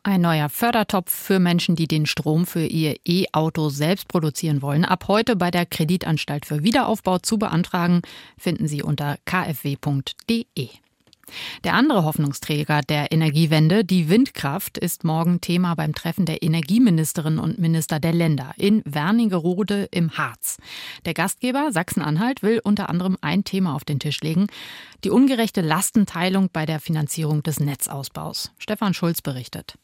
Ein 0.08 0.22
neuer 0.22 0.48
Fördertopf 0.48 1.14
für 1.14 1.38
Menschen, 1.38 1.76
die 1.76 1.86
den 1.86 2.06
Strom 2.06 2.46
für 2.46 2.66
ihr 2.66 2.96
E-Auto 3.06 3.68
selbst 3.68 4.08
produzieren 4.08 4.62
wollen. 4.62 4.86
Ab 4.86 5.10
heute 5.10 5.36
bei 5.36 5.52
der 5.52 5.66
Kreditanstalt 5.66 6.46
für 6.46 6.64
Wiederaufbau 6.64 7.18
zu 7.18 7.38
beantragen, 7.38 8.04
finden 8.38 8.70
Sie 8.70 8.82
unter 8.82 9.18
kfw.de. 9.26 10.70
Der 11.66 11.74
andere 11.74 12.06
Hoffnungsträger 12.06 12.84
der 12.84 13.12
Energiewende, 13.12 13.84
die 13.84 14.08
Windkraft, 14.08 14.78
ist 14.78 15.04
morgen 15.04 15.42
Thema 15.42 15.76
beim 15.76 15.94
Treffen 15.94 16.26
der 16.26 16.42
Energieministerinnen 16.42 17.40
und 17.40 17.60
Minister 17.60 18.00
der 18.00 18.14
Länder 18.14 18.54
in 18.56 18.84
Wernigerode 18.86 19.90
im 19.92 20.18
Harz. 20.18 20.56
Der 21.06 21.16
Gastgeber 21.16 21.74
Sachsen-Anhalt 21.74 22.44
will 22.44 22.62
unter 22.64 22.88
anderem 22.88 23.18
ein 23.20 23.44
Thema 23.44 23.76
auf 23.76 23.84
den 23.84 24.00
Tisch 24.00 24.22
legen, 24.22 24.48
die 25.04 25.10
ungerechte 25.10 25.60
Lastenteilung 25.60 26.48
bei 26.54 26.66
der 26.66 26.80
Finanzierung 26.80 27.44
des 27.44 27.60
Netzausbaus. 27.60 28.54
Stefan 28.58 28.94
Schulz 28.94 29.22
berichtet. 29.22 29.78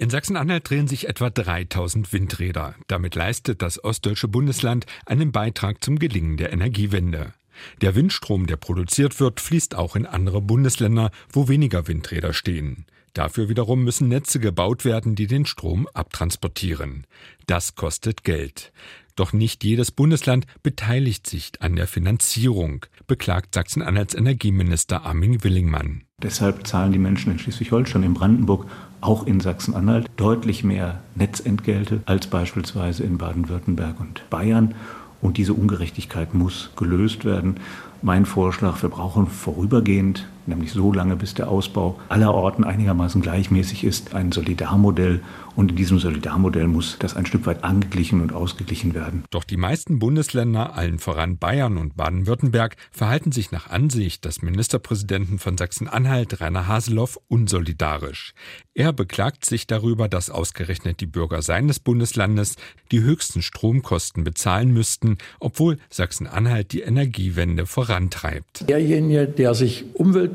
In 0.00 0.08
Sachsen-Anhalt 0.08 0.70
drehen 0.70 0.88
sich 0.88 1.10
etwa 1.10 1.28
3000 1.28 2.10
Windräder. 2.14 2.74
Damit 2.86 3.14
leistet 3.14 3.60
das 3.60 3.84
ostdeutsche 3.84 4.28
Bundesland 4.28 4.86
einen 5.04 5.30
Beitrag 5.30 5.84
zum 5.84 5.98
Gelingen 5.98 6.38
der 6.38 6.54
Energiewende. 6.54 7.34
Der 7.82 7.94
Windstrom, 7.94 8.46
der 8.46 8.56
produziert 8.56 9.20
wird, 9.20 9.40
fließt 9.40 9.74
auch 9.74 9.96
in 9.96 10.06
andere 10.06 10.40
Bundesländer, 10.40 11.10
wo 11.30 11.48
weniger 11.48 11.86
Windräder 11.86 12.32
stehen. 12.32 12.86
Dafür 13.12 13.50
wiederum 13.50 13.84
müssen 13.84 14.08
Netze 14.08 14.40
gebaut 14.40 14.86
werden, 14.86 15.16
die 15.16 15.26
den 15.26 15.44
Strom 15.44 15.86
abtransportieren. 15.92 17.06
Das 17.46 17.74
kostet 17.74 18.24
Geld. 18.24 18.72
Doch 19.16 19.34
nicht 19.34 19.64
jedes 19.64 19.90
Bundesland 19.90 20.46
beteiligt 20.62 21.26
sich 21.26 21.52
an 21.60 21.76
der 21.76 21.86
Finanzierung, 21.86 22.86
beklagt 23.06 23.54
Sachsen-Anhalts 23.54 24.14
Energieminister 24.14 25.04
Armin 25.04 25.44
Willingmann. 25.44 26.04
Deshalb 26.22 26.66
zahlen 26.66 26.92
die 26.92 26.98
Menschen 26.98 27.32
in 27.32 27.38
Schleswig-Holstein, 27.38 28.02
in 28.02 28.14
Brandenburg, 28.14 28.66
auch 29.00 29.26
in 29.26 29.40
Sachsen-Anhalt 29.40 30.08
deutlich 30.16 30.64
mehr 30.64 31.00
Netzentgelte 31.14 32.00
als 32.06 32.26
beispielsweise 32.26 33.04
in 33.04 33.18
Baden-Württemberg 33.18 34.00
und 34.00 34.28
Bayern. 34.30 34.74
Und 35.22 35.36
diese 35.36 35.52
Ungerechtigkeit 35.52 36.34
muss 36.34 36.70
gelöst 36.76 37.24
werden. 37.24 37.56
Mein 38.02 38.24
Vorschlag, 38.24 38.80
wir 38.82 38.88
brauchen 38.88 39.26
vorübergehend, 39.26 40.26
nämlich 40.50 40.72
so 40.72 40.92
lange, 40.92 41.16
bis 41.16 41.34
der 41.34 41.48
Ausbau 41.48 41.98
aller 42.08 42.34
Orten 42.34 42.64
einigermaßen 42.64 43.22
gleichmäßig 43.22 43.84
ist, 43.84 44.14
ein 44.14 44.32
Solidarmodell. 44.32 45.22
Und 45.56 45.70
in 45.70 45.76
diesem 45.76 45.98
Solidarmodell 45.98 46.68
muss 46.68 46.96
das 46.98 47.16
ein 47.16 47.26
Stück 47.26 47.44
weit 47.46 47.64
angeglichen 47.64 48.20
und 48.20 48.32
ausgeglichen 48.32 48.94
werden. 48.94 49.24
Doch 49.30 49.44
die 49.44 49.56
meisten 49.56 49.98
Bundesländer, 49.98 50.76
allen 50.76 50.98
voran 50.98 51.38
Bayern 51.38 51.76
und 51.76 51.96
Baden-Württemberg, 51.96 52.76
verhalten 52.92 53.32
sich 53.32 53.50
nach 53.50 53.68
Ansicht 53.68 54.24
des 54.24 54.42
Ministerpräsidenten 54.42 55.38
von 55.38 55.58
Sachsen-Anhalt, 55.58 56.40
Rainer 56.40 56.68
Haseloff, 56.68 57.18
unsolidarisch. 57.28 58.32
Er 58.74 58.92
beklagt 58.92 59.44
sich 59.44 59.66
darüber, 59.66 60.08
dass 60.08 60.30
ausgerechnet 60.30 61.00
die 61.00 61.06
Bürger 61.06 61.42
seines 61.42 61.80
Bundeslandes 61.80 62.56
die 62.92 63.02
höchsten 63.02 63.42
Stromkosten 63.42 64.24
bezahlen 64.24 64.72
müssten, 64.72 65.18
obwohl 65.40 65.78
Sachsen-Anhalt 65.90 66.72
die 66.72 66.80
Energiewende 66.80 67.66
vorantreibt. 67.66 68.68
Derjenige, 68.68 69.26
der 69.26 69.54
sich 69.54 69.84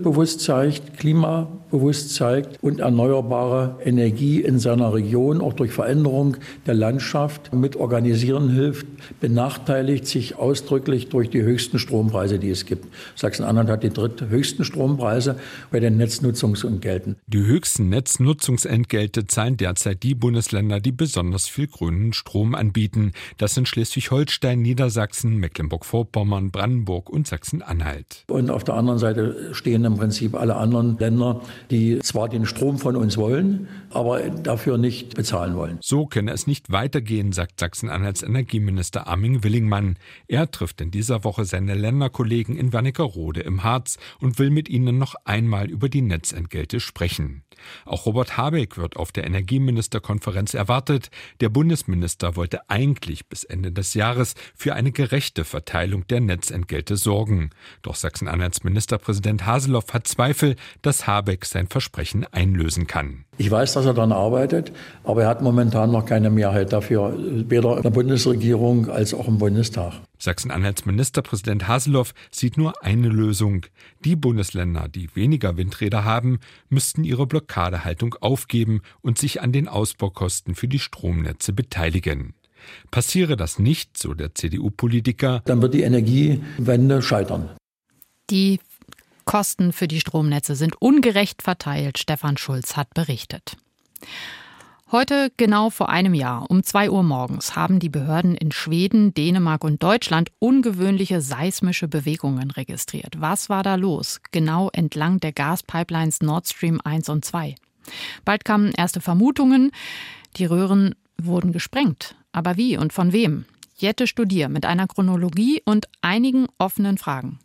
umweltbewusst 0.06 0.42
zeigt, 0.42 0.98
klimabewusst 0.98 2.14
zeigt 2.14 2.64
und 2.64 2.80
erneuerbare 2.80 3.80
Energie 3.84 4.42
in 4.42 4.60
seiner 4.60 4.94
Region 4.94 5.42
auch 5.42 5.54
durch 5.54 5.72
Veränderung 5.72 6.38
der 6.68 6.76
Landschaft 6.76 7.54
mit 7.54 7.76
organisieren 7.76 8.50
hilft, 8.50 8.86
benachteiligt 9.20 10.06
sich 10.08 10.38
ausdrücklich 10.38 11.10
durch 11.10 11.30
die 11.30 11.42
höchsten 11.42 11.80
Strompreise, 11.80 12.40
die 12.40 12.50
es 12.50 12.66
gibt. 12.66 12.86
Sachsen-Anhalt 13.16 13.70
hat 13.70 13.84
die 13.84 13.90
dritthöchsten 13.90 14.64
Strompreise 14.64 15.38
bei 15.72 15.80
den 15.80 15.98
Netznutzungsentgelten. 15.98 17.16
Die 17.28 17.46
höchsten 17.46 17.90
Netznutzungsentgelte 17.90 19.26
zahlen 19.26 19.58
derzeit 19.58 20.04
die 20.04 20.16
Bundesländer, 20.16 20.80
die 20.80 20.92
besonders 20.92 21.48
viel 21.48 21.68
grünen 21.68 22.14
Strom 22.14 22.54
anbieten. 22.54 23.14
Das 23.38 23.56
sind 23.56 23.68
Schleswig-Holstein, 23.68 24.62
Niedersachsen, 24.62 25.38
Mecklenburg-Vorpommern, 25.38 26.52
Brandenburg 26.52 27.10
und 27.10 27.28
Sachsen-Anhalt. 27.28 28.26
Und 28.28 28.52
auf 28.52 28.64
der 28.64 28.76
anderen 28.76 29.00
Seite 29.00 29.54
stehen 29.54 29.84
im 29.86 29.98
Prinzip 29.98 30.36
alle 30.36 30.56
anderen 30.56 30.98
Länder, 30.98 31.42
die 31.72 32.00
zwar 32.00 32.30
den 32.30 32.46
Strom 32.46 32.78
von 32.78 32.96
uns 32.96 33.18
wollen, 33.18 33.68
aber 33.90 34.20
dafür 34.30 34.78
nicht 34.78 35.16
bezahlen 35.16 35.56
wollen. 35.56 35.78
So 35.82 36.06
könne 36.06 36.32
es 36.32 36.48
nicht 36.48 36.72
weitergehen, 36.72 37.32
sagt 37.32 37.60
Sachsen-Anhalts 37.60 38.24
Energieminister 38.24 39.08
Armin 39.08 39.44
Willingmann. 39.44 39.98
Er 40.28 40.50
trifft 40.52 40.82
in 40.82 40.92
dieser 40.92 41.24
Woche 41.24 41.46
seine 41.46 41.76
Länderkollegen 41.76 42.58
in 42.58 42.74
Wernigerode 42.74 43.42
im 43.42 43.64
Harz 43.64 43.98
und 44.20 44.40
will 44.40 44.50
mit 44.50 44.70
ihnen 44.70 44.98
noch 44.98 45.16
einmal 45.26 45.70
über 45.70 45.90
die 45.90 46.02
Netzentgelte 46.02 46.80
sprechen. 46.80 47.44
Auch 47.86 48.06
Robert 48.06 48.38
Habeck 48.38 48.78
wird 48.78 48.98
auf 48.98 49.12
der 49.12 49.26
Energieministerkonferenz 49.26 50.54
erwartet. 50.54 51.10
Der 51.40 51.50
Bundesminister 51.50 52.36
wollte 52.36 52.70
eigentlich 52.70 53.28
bis 53.28 53.44
Ende 53.44 53.72
des 53.72 53.94
Jahres 53.94 54.36
für 54.56 54.74
eine 54.74 54.92
gerechte 54.92 55.44
Verteilung 55.44 56.08
der 56.08 56.22
Netzentgelte 56.22 56.98
sorgen. 56.98 57.52
Doch 57.82 57.96
Sachsen-Anhalts 57.96 58.64
Ministerpräsident 58.64 59.46
Haseloff 59.46 59.75
hat 59.94 60.08
Zweifel, 60.08 60.56
dass 60.82 61.08
Habeck 61.08 61.46
sein 61.46 61.68
Versprechen 61.68 62.26
einlösen 62.32 62.88
kann. 62.88 63.26
Ich 63.38 63.52
weiß, 63.52 63.74
dass 63.74 63.86
er 63.86 63.94
daran 63.94 64.12
arbeitet, 64.12 64.72
aber 65.04 65.24
er 65.24 65.28
hat 65.28 65.42
momentan 65.42 65.92
noch 65.92 66.06
keine 66.06 66.30
Mehrheit 66.30 66.72
dafür, 66.72 67.14
weder 67.18 67.78
in 67.78 67.84
der 67.84 67.90
Bundesregierung 67.90 68.90
als 68.90 69.14
auch 69.14 69.28
im 69.28 69.38
Bundestag. 69.38 69.94
Sachsen-Anhalts 70.18 70.86
Ministerpräsident 70.86 71.68
Haseloff 71.68 72.14
sieht 72.32 72.58
nur 72.58 72.84
eine 72.84 73.10
Lösung. 73.10 73.66
Die 74.04 74.16
Bundesländer, 74.16 74.88
die 74.88 75.14
weniger 75.16 75.58
Windräder 75.58 76.06
haben, 76.06 76.40
müssten 76.70 77.04
ihre 77.04 77.28
Blockadehaltung 77.28 78.16
aufgeben 78.22 78.82
und 79.02 79.18
sich 79.18 79.42
an 79.42 79.52
den 79.52 79.68
Ausbaukosten 79.68 80.56
für 80.56 80.68
die 80.68 80.80
Stromnetze 80.80 81.52
beteiligen. 81.52 82.34
Passiere 82.92 83.36
das 83.36 83.60
nicht, 83.60 83.98
so 83.98 84.14
der 84.14 84.34
CDU-Politiker, 84.34 85.42
dann 85.46 85.62
wird 85.62 85.74
die 85.74 85.84
Energiewende 85.84 87.02
scheitern. 87.02 87.50
Die 88.32 88.60
Kosten 89.26 89.74
für 89.74 89.88
die 89.88 90.00
Stromnetze 90.00 90.56
sind 90.56 90.82
ungerecht 90.82 91.42
verteilt, 91.42 91.98
Stefan 91.98 92.38
Schulz 92.38 92.78
hat 92.78 92.94
berichtet. 92.94 93.58
Heute, 94.92 95.32
genau 95.36 95.72
vor 95.72 95.90
einem 95.90 96.14
Jahr, 96.14 96.50
um 96.50 96.64
zwei 96.64 96.92
Uhr 96.92 97.02
morgens, 97.02 97.56
haben 97.56 97.80
die 97.80 97.90
Behörden 97.90 98.36
in 98.36 98.52
Schweden, 98.52 99.16
Dänemark 99.16 99.64
und 99.64 99.82
Deutschland 99.82 100.30
ungewöhnliche 100.38 101.22
seismische 101.22 101.88
Bewegungen 101.88 102.52
registriert. 102.52 103.20
Was 103.20 103.50
war 103.50 103.64
da 103.64 103.76
los? 103.76 104.22
Genau 104.32 104.70
entlang 104.72 105.20
der 105.20 105.34
Gaspipelines 105.34 106.22
Nord 106.22 106.48
Stream 106.48 106.80
1 106.84 107.10
und 107.10 107.26
2. 107.26 107.56
Bald 108.26 108.46
kamen 108.46 108.72
erste 108.72 109.02
Vermutungen. 109.02 109.72
Die 110.38 110.46
Röhren 110.46 110.94
wurden 111.18 111.52
gesprengt. 111.52 112.16
Aber 112.32 112.56
wie 112.56 112.78
und 112.78 112.94
von 112.94 113.12
wem? 113.12 113.46
Jette 113.76 114.06
Studier 114.06 114.50
mit 114.50 114.66
einer 114.66 114.88
Chronologie 114.88 115.62
und 115.66 115.88
einigen 116.02 116.48
offenen 116.60 116.98
Fragen. 116.98 117.40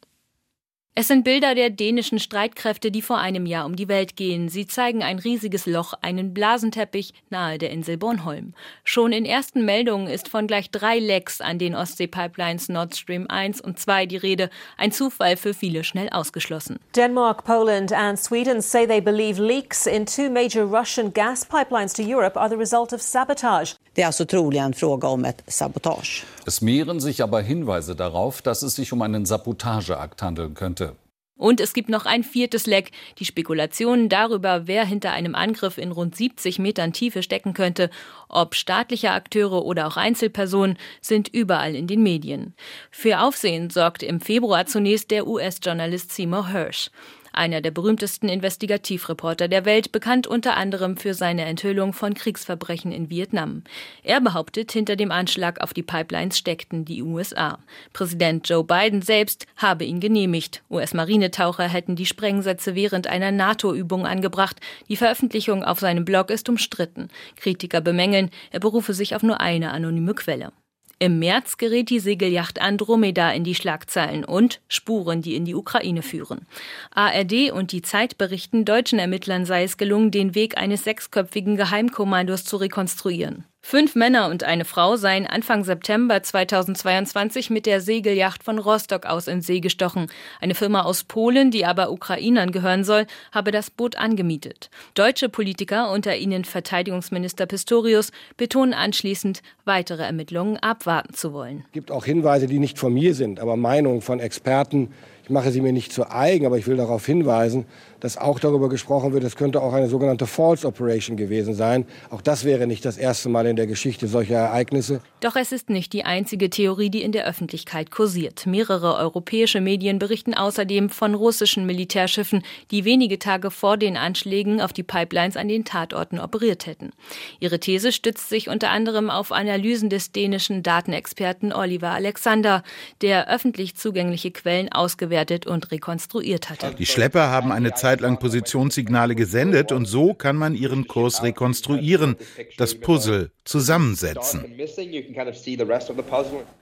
Es 0.96 1.06
sind 1.06 1.22
Bilder 1.22 1.54
der 1.54 1.70
dänischen 1.70 2.18
Streitkräfte, 2.18 2.90
die 2.90 3.00
vor 3.00 3.18
einem 3.18 3.46
Jahr 3.46 3.64
um 3.64 3.76
die 3.76 3.86
Welt 3.86 4.16
gehen. 4.16 4.48
Sie 4.48 4.66
zeigen 4.66 5.04
ein 5.04 5.20
riesiges 5.20 5.66
Loch, 5.66 5.94
einen 6.02 6.34
Blasenteppich 6.34 7.14
nahe 7.30 7.58
der 7.58 7.70
Insel 7.70 7.96
Bornholm. 7.96 8.54
Schon 8.82 9.12
in 9.12 9.24
ersten 9.24 9.64
Meldungen 9.64 10.08
ist 10.08 10.28
von 10.28 10.48
gleich 10.48 10.72
drei 10.72 10.98
Lecks 10.98 11.40
an 11.40 11.60
den 11.60 11.76
Ostsee-Pipelines 11.76 12.68
Nord 12.70 12.96
Stream 12.96 13.26
1 13.28 13.60
und 13.60 13.78
2 13.78 14.06
die 14.06 14.16
Rede. 14.16 14.50
Ein 14.76 14.90
Zufall 14.90 15.36
für 15.36 15.54
viele 15.54 15.84
schnell 15.84 16.08
ausgeschlossen. 16.08 16.80
Denmark, 16.96 17.44
Poland 17.44 17.92
and 17.92 18.18
Sweden 18.18 18.60
say 18.60 18.84
they 18.84 19.00
believe 19.00 19.40
leaks 19.40 19.86
in 19.86 20.06
two 20.06 20.28
major 20.28 20.64
Russian 20.64 21.12
gas 21.12 21.46
pipelines 21.46 21.94
to 21.94 22.02
Europe 22.02 22.36
are 22.36 22.50
the 22.50 22.56
result 22.56 22.92
of 22.92 23.00
sabotage. 23.00 23.76
Det 23.94 24.02
är 24.02 24.06
alltså 24.06 24.24
troligen 24.24 24.72
fråga 24.72 25.08
om 25.08 25.24
ett 25.24 25.42
sabotage. 25.46 26.24
Es 26.46 26.60
mehren 26.60 27.00
sich 27.00 27.22
aber 27.22 27.40
Hinweise 27.42 27.94
darauf, 27.94 28.42
dass 28.42 28.62
es 28.62 28.74
sich 28.74 28.92
um 28.92 29.02
einen 29.02 29.26
Sabotageakt 29.26 30.22
handeln 30.22 30.54
könnte. 30.54 30.94
Und 31.40 31.58
es 31.58 31.72
gibt 31.72 31.88
noch 31.88 32.04
ein 32.04 32.22
viertes 32.22 32.66
Leck. 32.66 32.90
Die 33.18 33.24
Spekulationen 33.24 34.10
darüber, 34.10 34.66
wer 34.66 34.84
hinter 34.84 35.12
einem 35.12 35.34
Angriff 35.34 35.78
in 35.78 35.90
rund 35.90 36.14
70 36.14 36.58
Metern 36.58 36.92
Tiefe 36.92 37.22
stecken 37.22 37.54
könnte, 37.54 37.88
ob 38.28 38.54
staatliche 38.54 39.12
Akteure 39.12 39.64
oder 39.64 39.86
auch 39.86 39.96
Einzelpersonen, 39.96 40.76
sind 41.00 41.28
überall 41.28 41.74
in 41.74 41.86
den 41.86 42.02
Medien. 42.02 42.54
Für 42.90 43.20
Aufsehen 43.20 43.70
sorgte 43.70 44.04
im 44.04 44.20
Februar 44.20 44.66
zunächst 44.66 45.10
der 45.10 45.26
US-Journalist 45.26 46.12
Seymour 46.12 46.48
Hersh. 46.48 46.90
Einer 47.32 47.60
der 47.60 47.70
berühmtesten 47.70 48.28
Investigativreporter 48.28 49.48
der 49.48 49.64
Welt, 49.64 49.92
bekannt 49.92 50.26
unter 50.26 50.56
anderem 50.56 50.96
für 50.96 51.14
seine 51.14 51.44
Enthüllung 51.44 51.92
von 51.92 52.14
Kriegsverbrechen 52.14 52.92
in 52.92 53.10
Vietnam. 53.10 53.62
Er 54.02 54.20
behauptet, 54.20 54.72
hinter 54.72 54.96
dem 54.96 55.10
Anschlag 55.10 55.60
auf 55.60 55.72
die 55.72 55.82
Pipelines 55.82 56.38
steckten 56.38 56.84
die 56.84 57.02
USA. 57.02 57.58
Präsident 57.92 58.48
Joe 58.48 58.64
Biden 58.64 59.02
selbst 59.02 59.46
habe 59.56 59.84
ihn 59.84 60.00
genehmigt. 60.00 60.62
US-Marinetaucher 60.70 61.68
hätten 61.68 61.96
die 61.96 62.06
Sprengsätze 62.06 62.74
während 62.74 63.06
einer 63.06 63.32
NATO-Übung 63.32 64.06
angebracht. 64.06 64.56
Die 64.88 64.96
Veröffentlichung 64.96 65.64
auf 65.64 65.80
seinem 65.80 66.04
Blog 66.04 66.30
ist 66.30 66.48
umstritten. 66.48 67.08
Kritiker 67.36 67.80
bemängeln, 67.80 68.30
er 68.50 68.60
berufe 68.60 68.94
sich 68.94 69.14
auf 69.14 69.22
nur 69.22 69.40
eine 69.40 69.70
anonyme 69.70 70.14
Quelle. 70.14 70.52
Im 71.02 71.18
März 71.18 71.56
gerät 71.56 71.88
die 71.88 71.98
Segelyacht 71.98 72.60
Andromeda 72.60 73.32
in 73.32 73.42
die 73.42 73.54
Schlagzeilen 73.54 74.22
und 74.22 74.60
Spuren, 74.68 75.22
die 75.22 75.34
in 75.34 75.46
die 75.46 75.54
Ukraine 75.54 76.02
führen. 76.02 76.46
ARD 76.90 77.52
und 77.52 77.72
die 77.72 77.80
Zeit 77.80 78.18
berichten, 78.18 78.66
deutschen 78.66 78.98
Ermittlern 78.98 79.46
sei 79.46 79.64
es 79.64 79.78
gelungen, 79.78 80.10
den 80.10 80.34
Weg 80.34 80.58
eines 80.58 80.84
sechsköpfigen 80.84 81.56
Geheimkommandos 81.56 82.44
zu 82.44 82.58
rekonstruieren. 82.58 83.46
Fünf 83.62 83.94
Männer 83.94 84.30
und 84.30 84.42
eine 84.42 84.64
Frau 84.64 84.96
seien 84.96 85.26
Anfang 85.26 85.64
September 85.64 86.22
2022 86.22 87.50
mit 87.50 87.66
der 87.66 87.80
Segelyacht 87.80 88.42
von 88.42 88.58
Rostock 88.58 89.04
aus 89.04 89.28
in 89.28 89.42
See 89.42 89.60
gestochen. 89.60 90.06
Eine 90.40 90.54
Firma 90.54 90.82
aus 90.82 91.04
Polen, 91.04 91.50
die 91.50 91.66
aber 91.66 91.92
Ukrainern 91.92 92.52
gehören 92.52 92.84
soll, 92.84 93.06
habe 93.30 93.52
das 93.52 93.70
Boot 93.70 93.96
angemietet. 93.96 94.70
Deutsche 94.94 95.28
Politiker, 95.28 95.92
unter 95.92 96.16
ihnen 96.16 96.44
Verteidigungsminister 96.44 97.46
Pistorius, 97.46 98.12
betonen 98.36 98.72
anschließend, 98.72 99.42
weitere 99.66 100.02
Ermittlungen 100.02 100.56
abwarten 100.56 101.14
zu 101.14 101.32
wollen. 101.32 101.64
Es 101.66 101.72
gibt 101.72 101.90
auch 101.92 102.06
Hinweise, 102.06 102.46
die 102.46 102.58
nicht 102.58 102.78
von 102.78 102.94
mir 102.94 103.14
sind, 103.14 103.40
aber 103.40 103.56
Meinungen 103.56 104.00
von 104.00 104.20
Experten. 104.20 104.88
Ich 105.22 105.30
mache 105.30 105.52
sie 105.52 105.60
mir 105.60 105.72
nicht 105.72 105.92
zu 105.92 106.10
eigen, 106.10 106.46
aber 106.46 106.58
ich 106.58 106.66
will 106.66 106.76
darauf 106.76 107.06
hinweisen, 107.06 107.66
dass 108.00 108.16
auch 108.16 108.40
darüber 108.40 108.68
gesprochen 108.68 109.12
wird, 109.12 109.24
es 109.24 109.36
könnte 109.36 109.62
auch 109.62 109.72
eine 109.72 109.88
sogenannte 109.88 110.26
False 110.26 110.66
Operation 110.66 111.16
gewesen 111.16 111.54
sein. 111.54 111.86
Auch 112.10 112.22
das 112.22 112.44
wäre 112.44 112.66
nicht 112.66 112.84
das 112.84 112.96
erste 112.96 113.28
Mal 113.28 113.46
in 113.46 113.56
der 113.56 113.66
Geschichte 113.66 114.08
solcher 114.08 114.36
Ereignisse. 114.36 115.00
Doch 115.20 115.36
es 115.36 115.52
ist 115.52 115.70
nicht 115.70 115.92
die 115.92 116.04
einzige 116.04 116.50
Theorie, 116.50 116.90
die 116.90 117.02
in 117.02 117.12
der 117.12 117.26
Öffentlichkeit 117.26 117.90
kursiert. 117.90 118.46
Mehrere 118.46 118.96
europäische 118.96 119.60
Medien 119.60 119.98
berichten 119.98 120.34
außerdem 120.34 120.88
von 120.88 121.14
russischen 121.14 121.66
Militärschiffen, 121.66 122.42
die 122.70 122.84
wenige 122.84 123.18
Tage 123.18 123.50
vor 123.50 123.76
den 123.76 123.96
Anschlägen 123.96 124.60
auf 124.60 124.72
die 124.72 124.82
Pipelines 124.82 125.36
an 125.36 125.48
den 125.48 125.64
Tatorten 125.64 126.18
operiert 126.18 126.66
hätten. 126.66 126.90
Ihre 127.38 127.60
These 127.60 127.92
stützt 127.92 128.28
sich 128.28 128.48
unter 128.48 128.70
anderem 128.70 129.10
auf 129.10 129.32
Analysen 129.32 129.90
des 129.90 130.12
dänischen 130.12 130.62
Datenexperten 130.62 131.52
Oliver 131.52 131.90
Alexander, 131.90 132.62
der 133.02 133.28
öffentlich 133.28 133.76
zugängliche 133.76 134.30
Quellen 134.30 134.72
ausgewertet 134.72 135.46
und 135.46 135.70
rekonstruiert 135.70 136.48
hatte. 136.48 136.74
Die 136.78 136.86
Schlepper 136.86 137.30
haben 137.30 137.52
eine 137.52 137.74
Zeit 137.74 137.89
Zeit 137.90 138.02
lang 138.02 138.20
Positionssignale 138.20 139.16
gesendet 139.16 139.72
und 139.72 139.84
so 139.84 140.14
kann 140.14 140.36
man 140.36 140.54
ihren 140.54 140.86
Kurs 140.86 141.24
rekonstruieren, 141.24 142.14
das 142.56 142.76
Puzzle 142.76 143.32
zusammensetzen. 143.44 144.44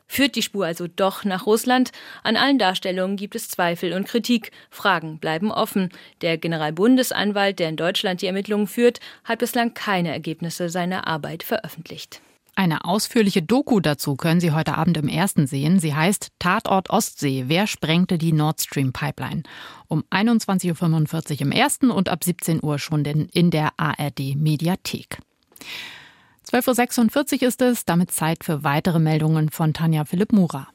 Führt 0.07 0.37
die 0.37 0.43
Spur 0.43 0.65
also 0.65 0.87
doch 0.87 1.25
nach 1.25 1.45
Russland? 1.45 1.91
An 2.23 2.37
allen 2.39 2.59
Darstellungen 2.59 3.19
gibt 3.19 3.35
es 3.35 3.51
Zweifel 3.51 3.93
und 3.93 4.09
Kritik. 4.09 4.53
Fragen 4.71 5.19
bleiben 5.19 5.53
offen. 5.53 5.91
Der 6.23 6.39
Generalbundesanwalt, 6.39 7.59
der 7.59 7.69
in 7.69 7.77
Deutschland 7.77 8.23
die 8.23 8.27
Ermittlungen 8.27 8.67
führt, 8.67 9.01
hat 9.25 9.41
bislang 9.41 9.75
keine 9.75 10.11
Ergebnisse 10.11 10.71
seiner 10.71 11.07
Arbeit 11.07 11.43
veröffentlicht. 11.43 12.23
Eine 12.59 12.85
ausführliche 12.85 13.41
Doku 13.41 13.79
dazu 13.79 14.17
können 14.17 14.41
Sie 14.41 14.51
heute 14.51 14.77
Abend 14.77 14.97
im 14.97 15.07
ersten 15.07 15.47
sehen. 15.47 15.79
Sie 15.79 15.95
heißt 15.95 16.33
Tatort 16.41 16.91
Ostsee. 16.91 17.45
Wer 17.47 17.69
sprengte 17.69 18.19
die 18.19 18.33
Nord 18.33 18.61
Stream 18.61 18.93
Pipeline? 18.93 19.45
Um 19.87 20.03
21.45 20.11 21.35
Uhr 21.35 21.41
im 21.43 21.53
ersten 21.53 21.93
und 21.93 22.09
ab 22.09 22.25
17 22.25 22.61
Uhr 22.61 22.81
schon 22.81 23.05
in 23.05 23.53
der 23.53 23.75
ARD 23.77 24.35
Mediathek. 24.35 25.21
12.46 26.51 27.43
Uhr 27.43 27.47
ist 27.47 27.63
es, 27.63 27.85
damit 27.85 28.11
Zeit 28.11 28.43
für 28.43 28.65
weitere 28.65 28.99
Meldungen 28.99 29.51
von 29.51 29.73
Tanja 29.73 30.05
Philipp 30.05 30.33
Mura. 30.33 30.67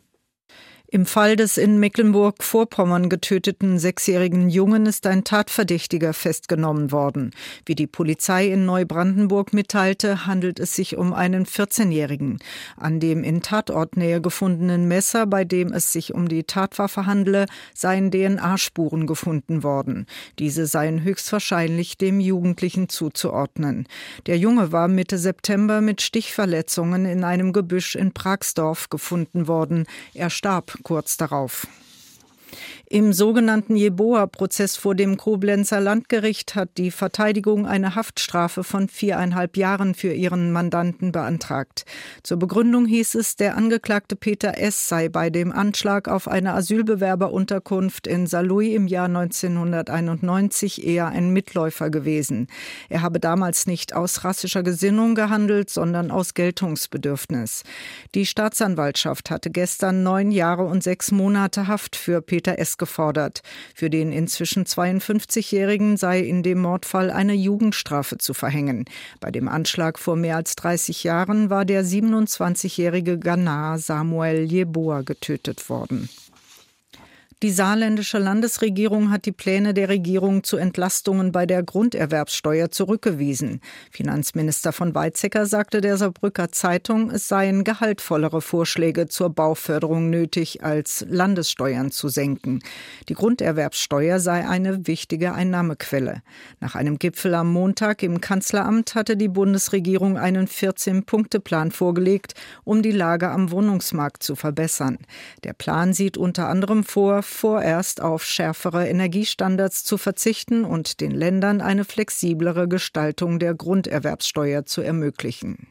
Im 0.94 1.08
Fall 1.08 1.36
des 1.36 1.58
in 1.58 1.80
Mecklenburg-Vorpommern 1.80 3.10
getöteten 3.10 3.80
sechsjährigen 3.80 4.48
Jungen 4.48 4.86
ist 4.86 5.08
ein 5.08 5.24
Tatverdächtiger 5.24 6.14
festgenommen 6.14 6.92
worden. 6.92 7.32
Wie 7.66 7.74
die 7.74 7.88
Polizei 7.88 8.46
in 8.46 8.68
Neubrandenburg 8.68 9.54
mitteilte, 9.54 10.28
handelt 10.28 10.60
es 10.60 10.76
sich 10.76 10.96
um 10.96 11.12
einen 11.12 11.48
14-Jährigen. 11.48 12.38
An 12.78 13.00
dem 13.00 13.24
in 13.24 13.42
Tatortnähe 13.42 14.22
gefundenen 14.22 14.88
Messer, 14.88 15.26
bei 15.26 15.46
dem 15.46 15.74
es 15.74 15.92
sich 15.92 16.14
um 16.14 16.30
die 16.30 16.44
Tatwaffe 16.44 17.08
handle, 17.08 17.48
seien 17.74 18.12
DNA-Spuren 18.12 19.08
gefunden 19.08 19.64
worden. 19.64 20.06
Diese 20.38 20.68
seien 20.68 21.04
höchstwahrscheinlich 21.04 21.98
dem 21.98 22.20
Jugendlichen 22.20 22.88
zuzuordnen. 22.88 23.88
Der 24.28 24.38
Junge 24.38 24.72
war 24.72 24.88
Mitte 24.88 25.18
September 25.18 25.82
mit 25.82 26.04
Stichverletzungen 26.04 27.08
in 27.08 27.24
einem 27.24 27.52
Gebüsch 27.52 27.96
in 27.96 28.14
Pragsdorf 28.14 28.90
gefunden 28.90 29.48
worden. 29.48 29.88
Er 30.14 30.30
starb 30.30 30.83
kurz 30.84 31.18
darauf. 31.18 31.66
Im 32.88 33.14
sogenannten 33.14 33.76
Jeboa-Prozess 33.76 34.76
vor 34.76 34.94
dem 34.94 35.18
Koblenzer 35.18 35.80
Landgericht 35.80 36.56
hat 36.56 36.78
die 36.78 36.92
Verteidigung 36.92 37.66
eine 37.66 37.96
Haftstrafe 37.96 38.64
von 38.64 38.88
viereinhalb 38.88 39.58
Jahren 39.58 39.96
für 39.96 40.14
ihren 40.14 40.52
Mandanten 40.52 41.12
beantragt. 41.12 41.86
Zur 42.24 42.38
Begründung 42.38 42.86
hieß 42.86 43.16
es, 43.16 43.36
der 43.36 43.58
Angeklagte 43.58 44.16
Peter 44.16 44.58
S. 44.58 44.90
sei 44.90 45.10
bei 45.10 45.30
dem 45.30 45.52
Anschlag 45.52 46.08
auf 46.08 46.28
eine 46.28 46.54
Asylbewerberunterkunft 46.54 48.06
in 48.06 48.28
Saarlouis 48.28 48.76
im 48.76 48.88
Jahr 48.88 49.06
1991 49.06 50.86
eher 50.86 51.08
ein 51.08 51.32
Mitläufer 51.32 51.90
gewesen. 51.90 52.48
Er 52.90 53.02
habe 53.02 53.20
damals 53.20 53.66
nicht 53.66 53.96
aus 53.96 54.24
rassischer 54.24 54.62
Gesinnung 54.62 55.16
gehandelt, 55.16 55.70
sondern 55.70 56.12
aus 56.12 56.34
Geltungsbedürfnis. 56.34 57.64
Die 58.14 58.26
Staatsanwaltschaft 58.26 59.32
hatte 59.32 59.50
gestern 59.50 60.04
neun 60.04 60.32
Jahre 60.32 60.66
und 60.66 60.84
sechs 60.84 61.12
Monate 61.12 61.68
Haft 61.68 61.96
für 61.96 62.22
Peter 62.22 62.43
S 62.52 62.78
gefordert. 62.78 63.42
Für 63.74 63.90
den 63.90 64.12
inzwischen 64.12 64.66
52-Jährigen 64.66 65.98
sei 65.98 66.20
in 66.20 66.44
dem 66.44 66.62
Mordfall 66.62 67.10
eine 67.10 67.34
Jugendstrafe 67.34 68.18
zu 68.18 68.34
verhängen. 68.34 68.86
Bei 69.20 69.32
dem 69.32 69.48
Anschlag 69.48 69.98
vor 69.98 70.16
mehr 70.16 70.36
als 70.36 70.56
30 70.56 71.04
Jahren 71.04 71.50
war 71.50 71.66
der 71.66 71.84
27-jährige 71.84 73.18
Ghana 73.20 73.78
Samuel 73.78 74.44
Jeboa 74.44 75.02
getötet 75.02 75.70
worden. 75.70 76.10
Die 77.44 77.52
saarländische 77.52 78.20
Landesregierung 78.20 79.12
hat 79.12 79.26
die 79.26 79.34
Pläne 79.34 79.74
der 79.74 79.90
Regierung 79.90 80.46
zu 80.46 80.56
Entlastungen 80.56 81.34
bei 81.34 81.46
der 81.46 81.62
Grunderwerbssteuer 81.62 82.72
zurückgewiesen. 82.72 83.60
Finanzminister 83.92 84.72
von 84.72 84.96
Weizsäcker 84.96 85.46
sagte 85.46 85.82
der 85.82 85.98
Saarbrücker 85.98 86.54
Zeitung, 86.54 87.12
es 87.12 87.28
seien 87.28 87.66
gehaltvollere 87.66 88.42
Vorschläge 88.42 89.10
zur 89.10 89.30
Bauförderung 89.30 90.10
nötig, 90.10 90.64
als 90.64 91.06
Landessteuern 91.10 91.92
zu 91.92 92.08
senken. 92.08 92.60
Die 93.10 93.14
Grunderwerbssteuer 93.14 94.22
sei 94.22 94.48
eine 94.48 94.88
wichtige 94.88 95.34
Einnahmequelle. 95.34 96.22
Nach 96.62 96.76
einem 96.76 96.98
Gipfel 96.98 97.36
am 97.36 97.52
Montag 97.52 98.04
im 98.04 98.22
Kanzleramt 98.22 98.96
hatte 98.96 99.18
die 99.18 99.28
Bundesregierung 99.28 100.18
einen 100.18 100.48
14-Punkte-Plan 100.48 101.72
vorgelegt, 101.72 102.36
um 102.64 102.82
die 102.82 102.92
Lage 102.92 103.32
am 103.32 103.52
Wohnungsmarkt 103.52 104.24
zu 104.24 104.38
verbessern. 104.38 104.98
Der 105.44 105.52
Plan 105.52 105.92
sieht 105.92 106.16
unter 106.16 106.48
anderem 106.48 106.86
vor, 106.86 107.22
vorerst 107.34 108.02
auf 108.02 108.24
schärfere 108.24 108.88
Energiestandards 108.88 109.84
zu 109.84 109.98
verzichten 109.98 110.64
und 110.64 111.02
den 111.02 111.12
Ländern 111.12 111.60
eine 111.60 111.84
flexiblere 111.84 112.68
Gestaltung 112.68 113.40
der 113.40 113.54
Grunderwerbssteuer 113.54 114.66
zu 114.66 114.82
ermöglichen. 114.82 115.68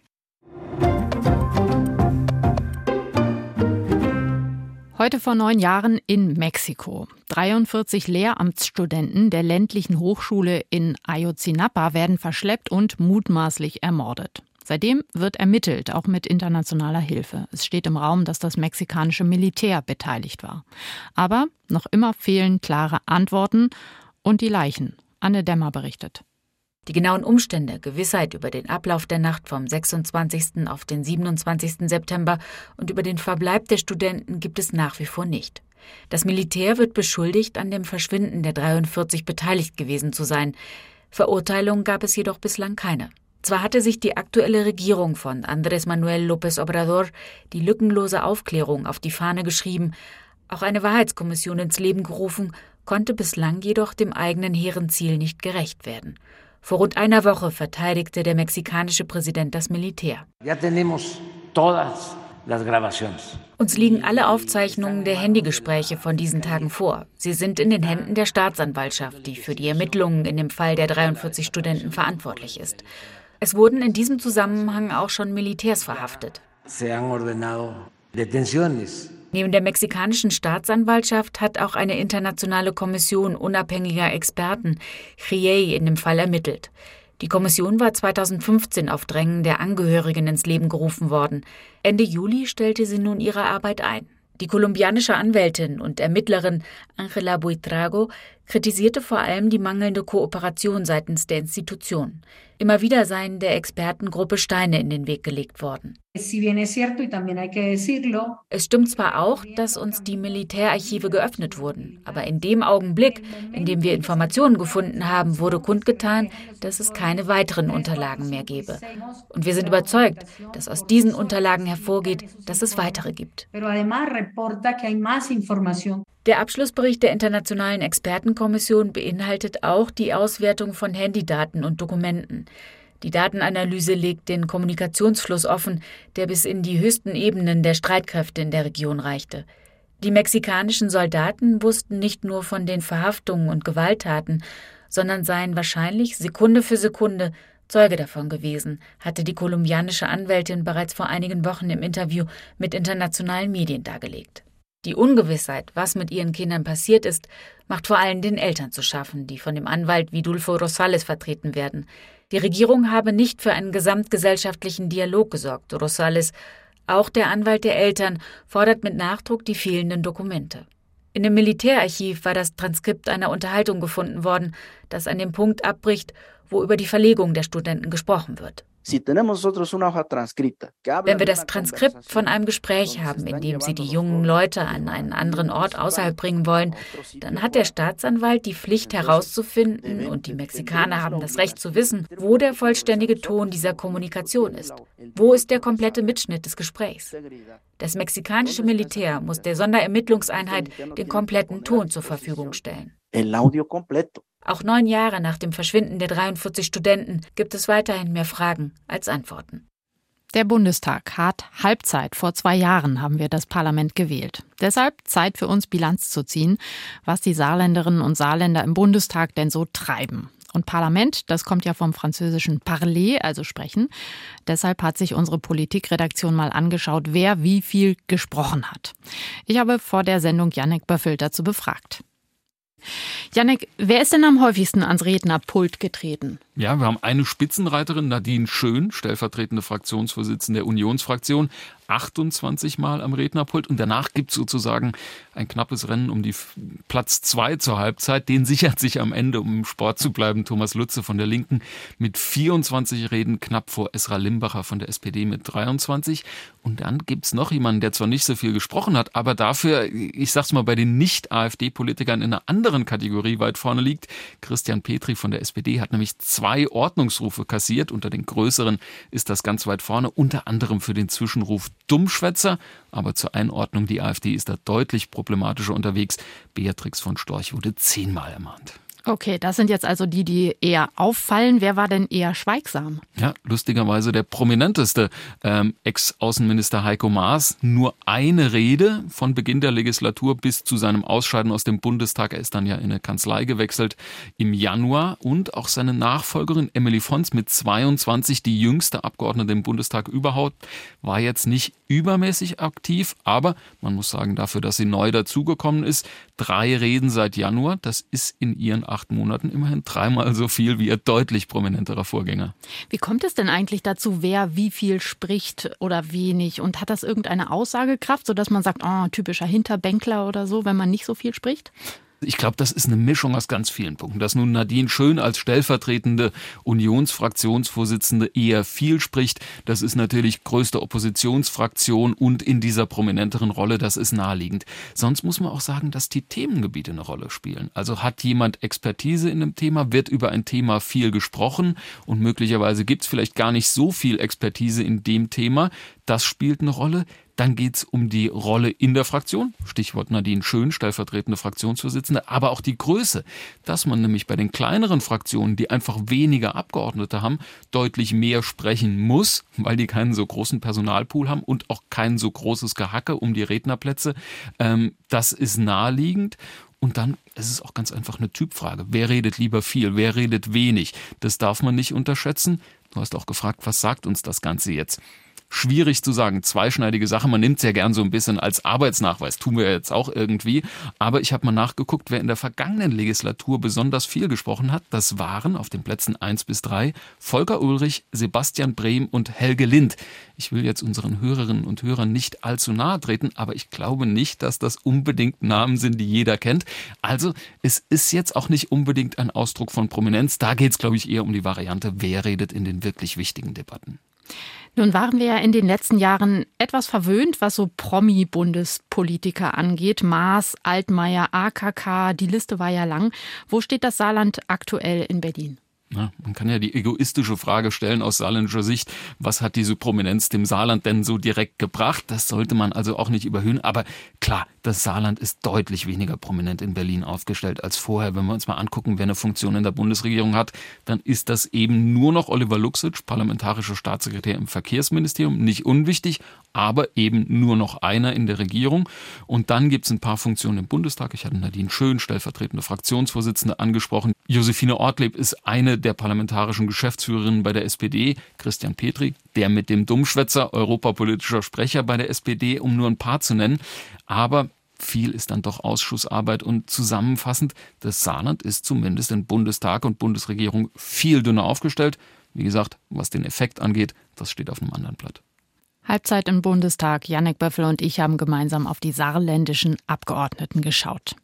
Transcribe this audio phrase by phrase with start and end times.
[4.99, 7.09] Heute vor neun Jahren in Mexiko.
[7.31, 14.45] 43 Lehramtsstudenten der ländlichen Hochschule in Ayotzinapa werden verschleppt und mutmaßlich ermordet.
[14.73, 17.47] Seitdem wird ermittelt, auch mit internationaler Hilfe.
[17.53, 20.65] Es steht im Raum, dass das mexikanische Militär beteiligt war.
[21.15, 23.69] Aber noch immer fehlen klare Antworten
[24.23, 24.97] und die Leichen.
[25.21, 26.25] Anne Dämmer berichtet.
[26.89, 30.67] Die genauen Umstände, Gewissheit über den Ablauf der Nacht vom 26.
[30.67, 31.91] auf den 27.
[31.91, 32.39] September
[32.79, 35.63] und über den Verbleib der Studenten gibt es nach wie vor nicht.
[36.09, 40.57] Das Militär wird beschuldigt, an dem Verschwinden der 43 beteiligt gewesen zu sein.
[41.11, 43.11] Verurteilung gab es jedoch bislang keine.
[43.43, 47.07] Zwar hatte sich die aktuelle Regierung von Andrés Manuel López Obrador
[47.53, 49.93] die lückenlose Aufklärung auf die Fahne geschrieben,
[50.49, 52.53] auch eine Wahrheitskommission ins Leben gerufen
[52.85, 56.19] konnte bislang jedoch dem eigenen hehren Ziel nicht gerecht werden.
[56.61, 60.27] Vor rund einer Woche verteidigte der mexikanische Präsident das Militär.
[63.59, 67.07] Uns liegen alle Aufzeichnungen der Handygespräche von diesen Tagen vor.
[67.17, 70.89] Sie sind in den Händen der Staatsanwaltschaft, die für die Ermittlungen in dem Fall der
[70.89, 72.83] 43 Studenten verantwortlich ist.
[73.43, 76.41] Es wurden in diesem Zusammenhang auch schon Militärs verhaftet.
[79.33, 84.79] Neben der mexikanischen Staatsanwaltschaft hat auch eine internationale Kommission unabhängiger Experten,
[85.17, 86.71] CRIEI, in dem Fall ermittelt.
[87.21, 91.45] Die Kommission war 2015 auf Drängen der Angehörigen ins Leben gerufen worden.
[91.83, 94.07] Ende Juli stellte sie nun ihre Arbeit ein.
[94.41, 96.63] Die kolumbianische Anwältin und Ermittlerin
[96.97, 98.09] Angela Buitrago
[98.47, 102.23] kritisierte vor allem die mangelnde Kooperation seitens der Institution.
[102.63, 105.99] Immer wieder seien der Expertengruppe Steine in den Weg gelegt worden.
[106.15, 106.31] Es
[108.65, 113.23] stimmt zwar auch, dass uns die Militärarchive geöffnet wurden, aber in dem Augenblick,
[113.55, 116.29] in dem wir Informationen gefunden haben, wurde kundgetan,
[116.61, 118.79] dass es keine weiteren Unterlagen mehr gebe.
[119.31, 123.49] Und wir sind überzeugt, dass aus diesen Unterlagen hervorgeht, dass es weitere gibt.
[126.27, 132.45] Der Abschlussbericht der Internationalen Expertenkommission beinhaltet auch die Auswertung von Handydaten und Dokumenten.
[133.03, 135.83] Die Datenanalyse legt den Kommunikationsfluss offen,
[136.17, 139.45] der bis in die höchsten Ebenen der Streitkräfte in der Region reichte.
[140.03, 144.43] Die mexikanischen Soldaten wussten nicht nur von den Verhaftungen und Gewalttaten,
[144.89, 147.33] sondern seien wahrscheinlich Sekunde für Sekunde
[147.69, 152.27] Zeuge davon gewesen, hatte die kolumbianische Anwältin bereits vor einigen Wochen im Interview
[152.59, 154.43] mit internationalen Medien dargelegt.
[154.85, 157.29] Die Ungewissheit, was mit ihren Kindern passiert ist,
[157.69, 161.87] macht vor allem den Eltern zu schaffen, die von dem Anwalt Vidulfo Rosales vertreten werden.
[162.33, 166.33] Die Regierung habe nicht für einen gesamtgesellschaftlichen Dialog gesorgt, Rosales.
[166.87, 170.67] Auch der Anwalt der Eltern fordert mit Nachdruck die fehlenden Dokumente.
[171.13, 174.55] In dem Militärarchiv war das Transkript einer Unterhaltung gefunden worden,
[174.89, 176.15] das an dem Punkt abbricht,
[176.49, 178.65] wo über die Verlegung der Studenten gesprochen wird.
[178.85, 179.07] Wenn
[181.19, 185.13] wir das Transkript von einem Gespräch haben, in dem Sie die jungen Leute an einen
[185.13, 186.75] anderen Ort außerhalb bringen wollen,
[187.19, 192.07] dann hat der Staatsanwalt die Pflicht herauszufinden, und die Mexikaner haben das Recht zu wissen,
[192.17, 194.73] wo der vollständige Ton dieser Kommunikation ist.
[195.15, 197.15] Wo ist der komplette Mitschnitt des Gesprächs?
[197.79, 202.93] Das mexikanische Militär muss der Sonderermittlungseinheit den kompletten Ton zur Verfügung stellen.
[204.45, 209.09] Auch neun Jahre nach dem Verschwinden der 43 Studenten gibt es weiterhin mehr Fragen als
[209.09, 209.69] Antworten.
[210.35, 212.17] Der Bundestag hat Halbzeit.
[212.17, 214.43] Vor zwei Jahren haben wir das Parlament gewählt.
[214.63, 216.57] Deshalb Zeit für uns Bilanz zu ziehen,
[217.05, 220.31] was die Saarländerinnen und Saarländer im Bundestag denn so treiben.
[220.55, 223.89] Und Parlament, das kommt ja vom französischen parler, also sprechen.
[224.47, 228.95] Deshalb hat sich unsere Politikredaktion mal angeschaut, wer wie viel gesprochen hat.
[229.45, 232.05] Ich habe vor der Sendung Yannick Böffel dazu befragt.
[233.35, 236.39] Janek, wer ist denn am häufigsten ans Rednerpult getreten?
[236.57, 241.51] Ja, wir haben eine Spitzenreiterin, Nadine Schön, stellvertretende Fraktionsvorsitzende der Unionsfraktion,
[241.93, 243.67] 28 Mal am Rednerpult.
[243.67, 244.93] Und danach gibt es sozusagen
[245.35, 246.35] ein knappes Rennen um die
[246.89, 248.29] Platz zwei zur Halbzeit.
[248.29, 251.61] Den sichert sich am Ende, um im Sport zu bleiben, Thomas Lutze von der Linken
[251.99, 256.25] mit 24 Reden, knapp vor Esra Limbacher von der SPD mit 23.
[256.63, 259.85] Und dann gibt es noch jemanden, der zwar nicht so viel gesprochen hat, aber dafür,
[259.85, 264.07] ich sag's mal, bei den Nicht-AfD-Politikern in einer anderen Kategorie weit vorne liegt.
[264.41, 267.91] Christian Petri von der SPD hat nämlich zwei Ordnungsrufe kassiert.
[267.93, 268.79] Unter den größeren
[269.11, 272.59] ist das ganz weit vorne, unter anderem für den Zwischenruf Dummschwätzer.
[272.91, 276.17] Aber zur Einordnung, die AfD ist da deutlich problematischer unterwegs.
[276.55, 278.81] Beatrix von Storch wurde zehnmal ermahnt.
[279.05, 281.61] Okay, das sind jetzt also die, die eher auffallen.
[281.61, 283.01] Wer war denn eher schweigsam?
[283.17, 285.11] Ja, lustigerweise der prominenteste
[285.43, 287.57] ähm, Ex-Außenminister Heiko Maas.
[287.63, 292.33] Nur eine Rede von Beginn der Legislatur bis zu seinem Ausscheiden aus dem Bundestag.
[292.33, 293.97] Er ist dann ja in eine Kanzlei gewechselt
[294.39, 295.17] im Januar.
[295.21, 300.57] Und auch seine Nachfolgerin Emily Fons mit 22, die jüngste Abgeordnete im Bundestag überhaupt,
[301.01, 303.17] war jetzt nicht übermäßig aktiv.
[303.25, 308.05] Aber man muss sagen, dafür, dass sie neu dazugekommen ist, drei Reden seit Januar, das
[308.11, 312.55] ist in ihren acht Monaten immerhin dreimal so viel wie ihr deutlich prominenterer Vorgänger.
[312.91, 316.61] Wie kommt es denn eigentlich dazu, wer wie viel spricht oder wenig?
[316.61, 320.91] Und hat das irgendeine Aussagekraft, sodass man sagt, oh, typischer Hinterbänkler oder so, wenn man
[320.91, 321.73] nicht so viel spricht?
[322.23, 324.19] Ich glaube, das ist eine Mischung aus ganz vielen Punkten.
[324.19, 326.33] Dass nun Nadine Schön als stellvertretende
[326.65, 333.97] Unionsfraktionsvorsitzende eher viel spricht, das ist natürlich größte Oppositionsfraktion und in dieser prominenteren Rolle, das
[333.97, 334.65] ist naheliegend.
[334.95, 337.71] Sonst muss man auch sagen, dass die Themengebiete eine Rolle spielen.
[337.75, 342.85] Also hat jemand Expertise in einem Thema, wird über ein Thema viel gesprochen und möglicherweise
[342.85, 345.71] gibt es vielleicht gar nicht so viel Expertise in dem Thema
[346.13, 347.07] Das spielt eine Rolle.
[347.37, 352.51] Dann geht es um die Rolle in der Fraktion, Stichwort Nadine Schön, stellvertretende Fraktionsvorsitzende, aber
[352.51, 353.25] auch die Größe,
[353.65, 357.39] dass man nämlich bei den kleineren Fraktionen, die einfach weniger Abgeordnete haben,
[357.71, 362.31] deutlich mehr sprechen muss, weil die keinen so großen Personalpool haben und auch kein so
[362.31, 364.15] großes Gehacke um die Rednerplätze.
[364.59, 366.37] Ähm, das ist naheliegend.
[366.79, 368.85] Und dann ist es auch ganz einfach eine Typfrage.
[368.89, 370.93] Wer redet lieber viel, wer redet wenig?
[371.21, 372.61] Das darf man nicht unterschätzen.
[372.91, 375.01] Du hast auch gefragt, was sagt uns das Ganze jetzt?
[375.53, 376.43] Schwierig zu sagen.
[376.43, 377.29] Zweischneidige Sache.
[377.29, 379.37] Man nimmt es ja gern so ein bisschen als Arbeitsnachweis.
[379.37, 380.63] Tun wir jetzt auch irgendwie.
[380.99, 384.83] Aber ich habe mal nachgeguckt, wer in der vergangenen Legislatur besonders viel gesprochen hat.
[384.89, 389.97] Das waren auf den Plätzen eins bis drei Volker Ulrich, Sebastian Brehm und Helge Lind.
[390.37, 394.43] Ich will jetzt unseren Hörerinnen und Hörern nicht allzu nahe treten, aber ich glaube nicht,
[394.43, 396.65] dass das unbedingt Namen sind, die jeder kennt.
[397.03, 400.39] Also es ist jetzt auch nicht unbedingt ein Ausdruck von Prominenz.
[400.39, 403.53] Da geht es, glaube ich, eher um die Variante, wer redet in den wirklich wichtigen
[403.53, 403.99] Debatten.
[404.75, 410.03] Nun waren wir ja in den letzten Jahren etwas verwöhnt, was so Promi-Bundespolitiker angeht.
[410.03, 413.13] Maas, Altmaier, AKK, die Liste war ja lang.
[413.49, 415.59] Wo steht das Saarland aktuell in Berlin?
[415.95, 420.31] Ja, man kann ja die egoistische Frage stellen aus saarländischer Sicht, was hat diese Prominenz
[420.31, 422.05] dem Saarland denn so direkt gebracht?
[422.07, 423.61] Das sollte man also auch nicht überhöhen.
[423.61, 423.85] Aber
[424.21, 428.15] klar, das Saarland ist deutlich weniger prominent in Berlin aufgestellt als vorher.
[428.15, 430.53] Wenn wir uns mal angucken, wer eine Funktion in der Bundesregierung hat,
[430.85, 435.39] dann ist das eben nur noch Oliver Luxic, parlamentarischer Staatssekretär im Verkehrsministerium.
[435.39, 436.21] Nicht unwichtig,
[436.53, 438.89] aber eben nur noch einer in der Regierung.
[439.27, 441.13] Und dann gibt es ein paar Funktionen im Bundestag.
[441.13, 444.13] Ich hatte Nadine Schön, stellvertretende Fraktionsvorsitzende, angesprochen.
[444.27, 448.17] Josephine Ortleb ist eine der parlamentarischen Geschäftsführerinnen bei der SPD.
[448.39, 453.21] Christian Petri, der mit dem Dummschwätzer, europapolitischer Sprecher bei der SPD, um nur ein paar
[453.21, 453.61] zu nennen.
[454.07, 459.99] Aber viel ist dann doch Ausschussarbeit und zusammenfassend, das Saarland ist zumindest in Bundestag und
[459.99, 461.99] Bundesregierung viel dünner aufgestellt.
[462.35, 465.23] Wie gesagt, was den Effekt angeht, das steht auf einem anderen Blatt.
[465.85, 467.09] Halbzeit im Bundestag.
[467.09, 471.17] Janek Böffel und ich haben gemeinsam auf die saarländischen Abgeordneten geschaut.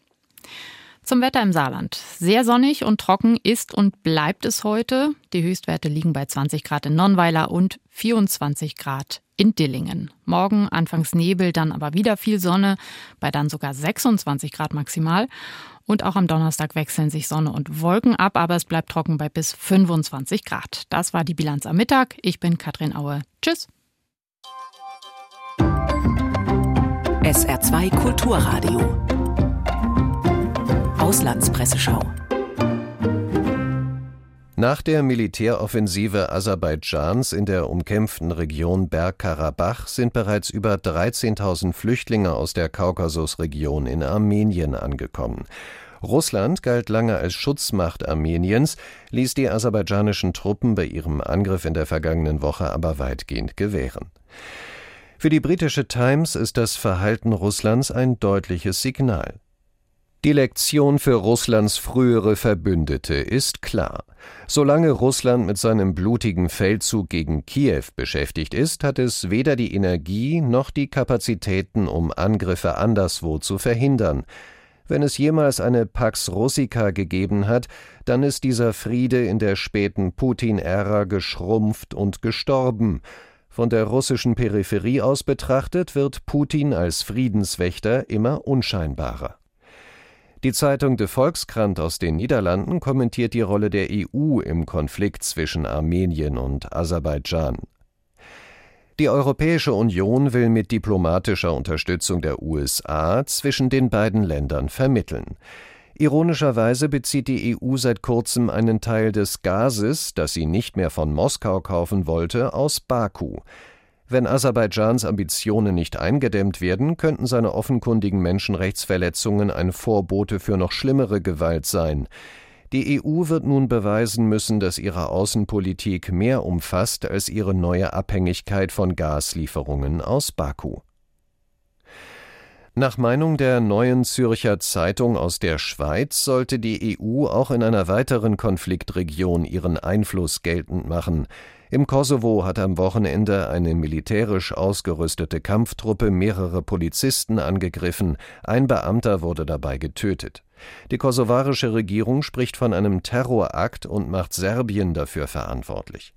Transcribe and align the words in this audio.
Zum 1.08 1.22
Wetter 1.22 1.40
im 1.42 1.54
Saarland. 1.54 1.94
Sehr 1.94 2.44
sonnig 2.44 2.84
und 2.84 3.00
trocken 3.00 3.38
ist 3.42 3.72
und 3.72 4.02
bleibt 4.02 4.44
es 4.44 4.62
heute. 4.62 5.14
Die 5.32 5.42
Höchstwerte 5.42 5.88
liegen 5.88 6.12
bei 6.12 6.26
20 6.26 6.62
Grad 6.62 6.84
in 6.84 6.96
Nonnweiler 6.96 7.50
und 7.50 7.80
24 7.88 8.76
Grad 8.76 9.22
in 9.34 9.54
Dillingen. 9.54 10.10
Morgen 10.26 10.68
anfangs 10.68 11.14
Nebel, 11.14 11.54
dann 11.54 11.72
aber 11.72 11.94
wieder 11.94 12.18
viel 12.18 12.38
Sonne, 12.38 12.76
bei 13.20 13.30
dann 13.30 13.48
sogar 13.48 13.72
26 13.72 14.52
Grad 14.52 14.74
maximal. 14.74 15.28
Und 15.86 16.04
auch 16.04 16.14
am 16.14 16.26
Donnerstag 16.26 16.74
wechseln 16.74 17.08
sich 17.08 17.26
Sonne 17.26 17.52
und 17.52 17.80
Wolken 17.80 18.14
ab, 18.14 18.36
aber 18.36 18.56
es 18.56 18.66
bleibt 18.66 18.90
trocken 18.90 19.16
bei 19.16 19.30
bis 19.30 19.54
25 19.54 20.44
Grad. 20.44 20.82
Das 20.90 21.14
war 21.14 21.24
die 21.24 21.32
Bilanz 21.32 21.64
am 21.64 21.76
Mittag. 21.76 22.16
Ich 22.20 22.38
bin 22.38 22.58
Katrin 22.58 22.94
Aue. 22.94 23.22
Tschüss. 23.40 23.66
SR2 27.22 27.96
Kulturradio 27.96 29.17
Auslandspresseschau. 31.08 32.02
Nach 34.56 34.82
der 34.82 35.02
Militäroffensive 35.02 36.30
Aserbaidschans 36.30 37.32
in 37.32 37.46
der 37.46 37.70
umkämpften 37.70 38.30
Region 38.30 38.90
Bergkarabach 38.90 39.86
sind 39.86 40.12
bereits 40.12 40.50
über 40.50 40.74
13.000 40.74 41.72
Flüchtlinge 41.72 42.34
aus 42.34 42.52
der 42.52 42.68
Kaukasusregion 42.68 43.86
in 43.86 44.02
Armenien 44.02 44.74
angekommen. 44.74 45.46
Russland 46.02 46.62
galt 46.62 46.90
lange 46.90 47.16
als 47.16 47.32
Schutzmacht 47.32 48.06
Armeniens, 48.06 48.76
ließ 49.08 49.32
die 49.32 49.48
aserbaidschanischen 49.48 50.34
Truppen 50.34 50.74
bei 50.74 50.84
ihrem 50.84 51.22
Angriff 51.22 51.64
in 51.64 51.72
der 51.72 51.86
vergangenen 51.86 52.42
Woche 52.42 52.68
aber 52.68 52.98
weitgehend 52.98 53.56
gewähren. 53.56 54.10
Für 55.16 55.30
die 55.30 55.40
britische 55.40 55.88
Times 55.88 56.34
ist 56.34 56.58
das 56.58 56.76
Verhalten 56.76 57.32
Russlands 57.32 57.90
ein 57.90 58.20
deutliches 58.20 58.82
Signal. 58.82 59.40
Die 60.24 60.32
Lektion 60.32 60.98
für 60.98 61.14
Russlands 61.14 61.78
frühere 61.78 62.34
Verbündete 62.34 63.14
ist 63.14 63.62
klar. 63.62 64.02
Solange 64.48 64.90
Russland 64.90 65.46
mit 65.46 65.58
seinem 65.58 65.94
blutigen 65.94 66.48
Feldzug 66.48 67.08
gegen 67.08 67.46
Kiew 67.46 67.84
beschäftigt 67.94 68.52
ist, 68.52 68.82
hat 68.82 68.98
es 68.98 69.30
weder 69.30 69.54
die 69.54 69.72
Energie 69.72 70.40
noch 70.40 70.70
die 70.70 70.88
Kapazitäten, 70.88 71.86
um 71.86 72.10
Angriffe 72.10 72.78
anderswo 72.78 73.38
zu 73.38 73.58
verhindern. 73.58 74.24
Wenn 74.88 75.04
es 75.04 75.18
jemals 75.18 75.60
eine 75.60 75.86
Pax 75.86 76.30
Russica 76.30 76.90
gegeben 76.90 77.46
hat, 77.46 77.68
dann 78.04 78.24
ist 78.24 78.42
dieser 78.42 78.72
Friede 78.72 79.24
in 79.24 79.38
der 79.38 79.54
späten 79.54 80.14
Putin-Ära 80.14 81.04
geschrumpft 81.04 81.94
und 81.94 82.22
gestorben. 82.22 83.02
Von 83.48 83.70
der 83.70 83.84
russischen 83.84 84.34
Peripherie 84.34 85.00
aus 85.00 85.22
betrachtet 85.22 85.94
wird 85.94 86.26
Putin 86.26 86.74
als 86.74 87.02
Friedenswächter 87.02 88.10
immer 88.10 88.48
unscheinbarer. 88.48 89.38
Die 90.44 90.52
Zeitung 90.52 90.96
De 90.96 91.08
Volkskrant 91.08 91.80
aus 91.80 91.98
den 91.98 92.14
Niederlanden 92.14 92.78
kommentiert 92.78 93.34
die 93.34 93.40
Rolle 93.40 93.70
der 93.70 93.88
EU 93.90 94.38
im 94.38 94.66
Konflikt 94.66 95.24
zwischen 95.24 95.66
Armenien 95.66 96.38
und 96.38 96.72
Aserbaidschan. 96.72 97.56
Die 99.00 99.08
Europäische 99.08 99.72
Union 99.72 100.32
will 100.32 100.48
mit 100.48 100.70
diplomatischer 100.70 101.52
Unterstützung 101.52 102.22
der 102.22 102.40
USA 102.40 103.26
zwischen 103.26 103.68
den 103.68 103.90
beiden 103.90 104.22
Ländern 104.22 104.68
vermitteln. 104.68 105.36
Ironischerweise 105.98 106.88
bezieht 106.88 107.26
die 107.26 107.56
EU 107.56 107.76
seit 107.76 108.02
kurzem 108.02 108.48
einen 108.48 108.80
Teil 108.80 109.10
des 109.10 109.42
Gases, 109.42 110.14
das 110.14 110.34
sie 110.34 110.46
nicht 110.46 110.76
mehr 110.76 110.90
von 110.90 111.12
Moskau 111.12 111.60
kaufen 111.60 112.06
wollte, 112.06 112.54
aus 112.54 112.78
Baku. 112.78 113.38
Wenn 114.10 114.26
Aserbaidschans 114.26 115.04
Ambitionen 115.04 115.74
nicht 115.74 115.98
eingedämmt 115.98 116.62
werden, 116.62 116.96
könnten 116.96 117.26
seine 117.26 117.52
offenkundigen 117.52 118.20
Menschenrechtsverletzungen 118.20 119.50
ein 119.50 119.70
Vorbote 119.70 120.40
für 120.40 120.56
noch 120.56 120.72
schlimmere 120.72 121.20
Gewalt 121.20 121.66
sein. 121.66 122.08
Die 122.72 123.02
EU 123.02 123.28
wird 123.28 123.44
nun 123.44 123.68
beweisen 123.68 124.26
müssen, 124.26 124.60
dass 124.60 124.78
ihre 124.78 125.10
Außenpolitik 125.10 126.10
mehr 126.10 126.44
umfasst 126.44 127.10
als 127.10 127.28
ihre 127.28 127.52
neue 127.52 127.92
Abhängigkeit 127.92 128.72
von 128.72 128.96
Gaslieferungen 128.96 130.00
aus 130.00 130.32
Baku. 130.32 130.78
Nach 132.74 132.96
Meinung 132.96 133.36
der 133.36 133.60
Neuen 133.60 134.04
Zürcher 134.04 134.58
Zeitung 134.60 135.16
aus 135.18 135.38
der 135.38 135.58
Schweiz 135.58 136.24
sollte 136.24 136.58
die 136.58 136.96
EU 136.98 137.26
auch 137.26 137.50
in 137.50 137.62
einer 137.62 137.88
weiteren 137.88 138.36
Konfliktregion 138.36 139.44
ihren 139.44 139.76
Einfluss 139.76 140.42
geltend 140.42 140.88
machen. 140.88 141.26
Im 141.70 141.86
Kosovo 141.86 142.44
hat 142.44 142.58
am 142.58 142.78
Wochenende 142.78 143.50
eine 143.50 143.74
militärisch 143.74 144.52
ausgerüstete 144.52 145.40
Kampftruppe 145.40 146.10
mehrere 146.10 146.62
Polizisten 146.62 147.38
angegriffen, 147.38 148.16
ein 148.42 148.66
Beamter 148.66 149.20
wurde 149.20 149.44
dabei 149.44 149.76
getötet. 149.76 150.42
Die 150.90 150.98
kosovarische 150.98 151.74
Regierung 151.74 152.22
spricht 152.22 152.56
von 152.56 152.72
einem 152.72 153.02
Terrorakt 153.02 153.84
und 153.84 154.10
macht 154.10 154.32
Serbien 154.32 154.94
dafür 154.94 155.26
verantwortlich. 155.26 156.14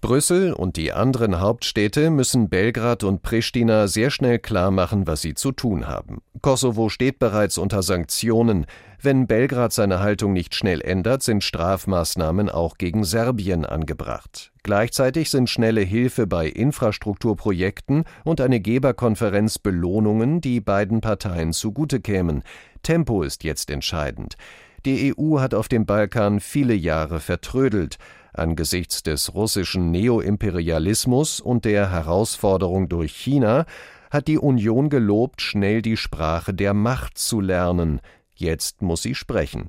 Brüssel 0.00 0.54
und 0.54 0.76
die 0.76 0.92
anderen 0.92 1.40
Hauptstädte 1.40 2.08
müssen 2.08 2.48
Belgrad 2.48 3.04
und 3.04 3.20
Pristina 3.20 3.86
sehr 3.86 4.10
schnell 4.10 4.38
klarmachen, 4.38 5.06
was 5.06 5.20
sie 5.20 5.34
zu 5.34 5.52
tun 5.52 5.86
haben. 5.86 6.22
Kosovo 6.40 6.88
steht 6.88 7.18
bereits 7.18 7.58
unter 7.58 7.82
Sanktionen. 7.82 8.64
Wenn 9.02 9.26
Belgrad 9.26 9.72
seine 9.72 10.00
Haltung 10.00 10.34
nicht 10.34 10.54
schnell 10.54 10.82
ändert, 10.82 11.22
sind 11.22 11.42
Strafmaßnahmen 11.42 12.50
auch 12.50 12.76
gegen 12.76 13.04
Serbien 13.04 13.64
angebracht. 13.64 14.52
Gleichzeitig 14.62 15.30
sind 15.30 15.48
schnelle 15.48 15.80
Hilfe 15.80 16.26
bei 16.26 16.46
Infrastrukturprojekten 16.46 18.04
und 18.24 18.42
eine 18.42 18.60
Geberkonferenz 18.60 19.58
Belohnungen, 19.58 20.42
die 20.42 20.60
beiden 20.60 21.00
Parteien 21.00 21.54
zugute 21.54 22.00
kämen. 22.00 22.42
Tempo 22.82 23.22
ist 23.22 23.42
jetzt 23.42 23.70
entscheidend. 23.70 24.34
Die 24.84 25.14
EU 25.16 25.40
hat 25.40 25.54
auf 25.54 25.68
dem 25.68 25.86
Balkan 25.86 26.38
viele 26.38 26.74
Jahre 26.74 27.20
vertrödelt. 27.20 27.96
Angesichts 28.34 29.02
des 29.02 29.32
russischen 29.32 29.90
Neoimperialismus 29.92 31.40
und 31.40 31.64
der 31.64 31.90
Herausforderung 31.90 32.90
durch 32.90 33.12
China 33.12 33.64
hat 34.10 34.28
die 34.28 34.38
Union 34.38 34.90
gelobt, 34.90 35.40
schnell 35.40 35.80
die 35.80 35.96
Sprache 35.96 36.52
der 36.52 36.74
Macht 36.74 37.16
zu 37.16 37.40
lernen. 37.40 38.00
Jetzt 38.40 38.80
muss 38.80 39.02
sie 39.02 39.14
sprechen. 39.14 39.68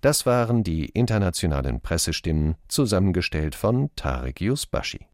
Das 0.00 0.24
waren 0.24 0.64
die 0.64 0.86
internationalen 0.86 1.82
Pressestimmen, 1.82 2.54
zusammengestellt 2.66 3.54
von 3.54 3.90
Tarek 3.94 4.40
Yusbashi. 4.40 5.06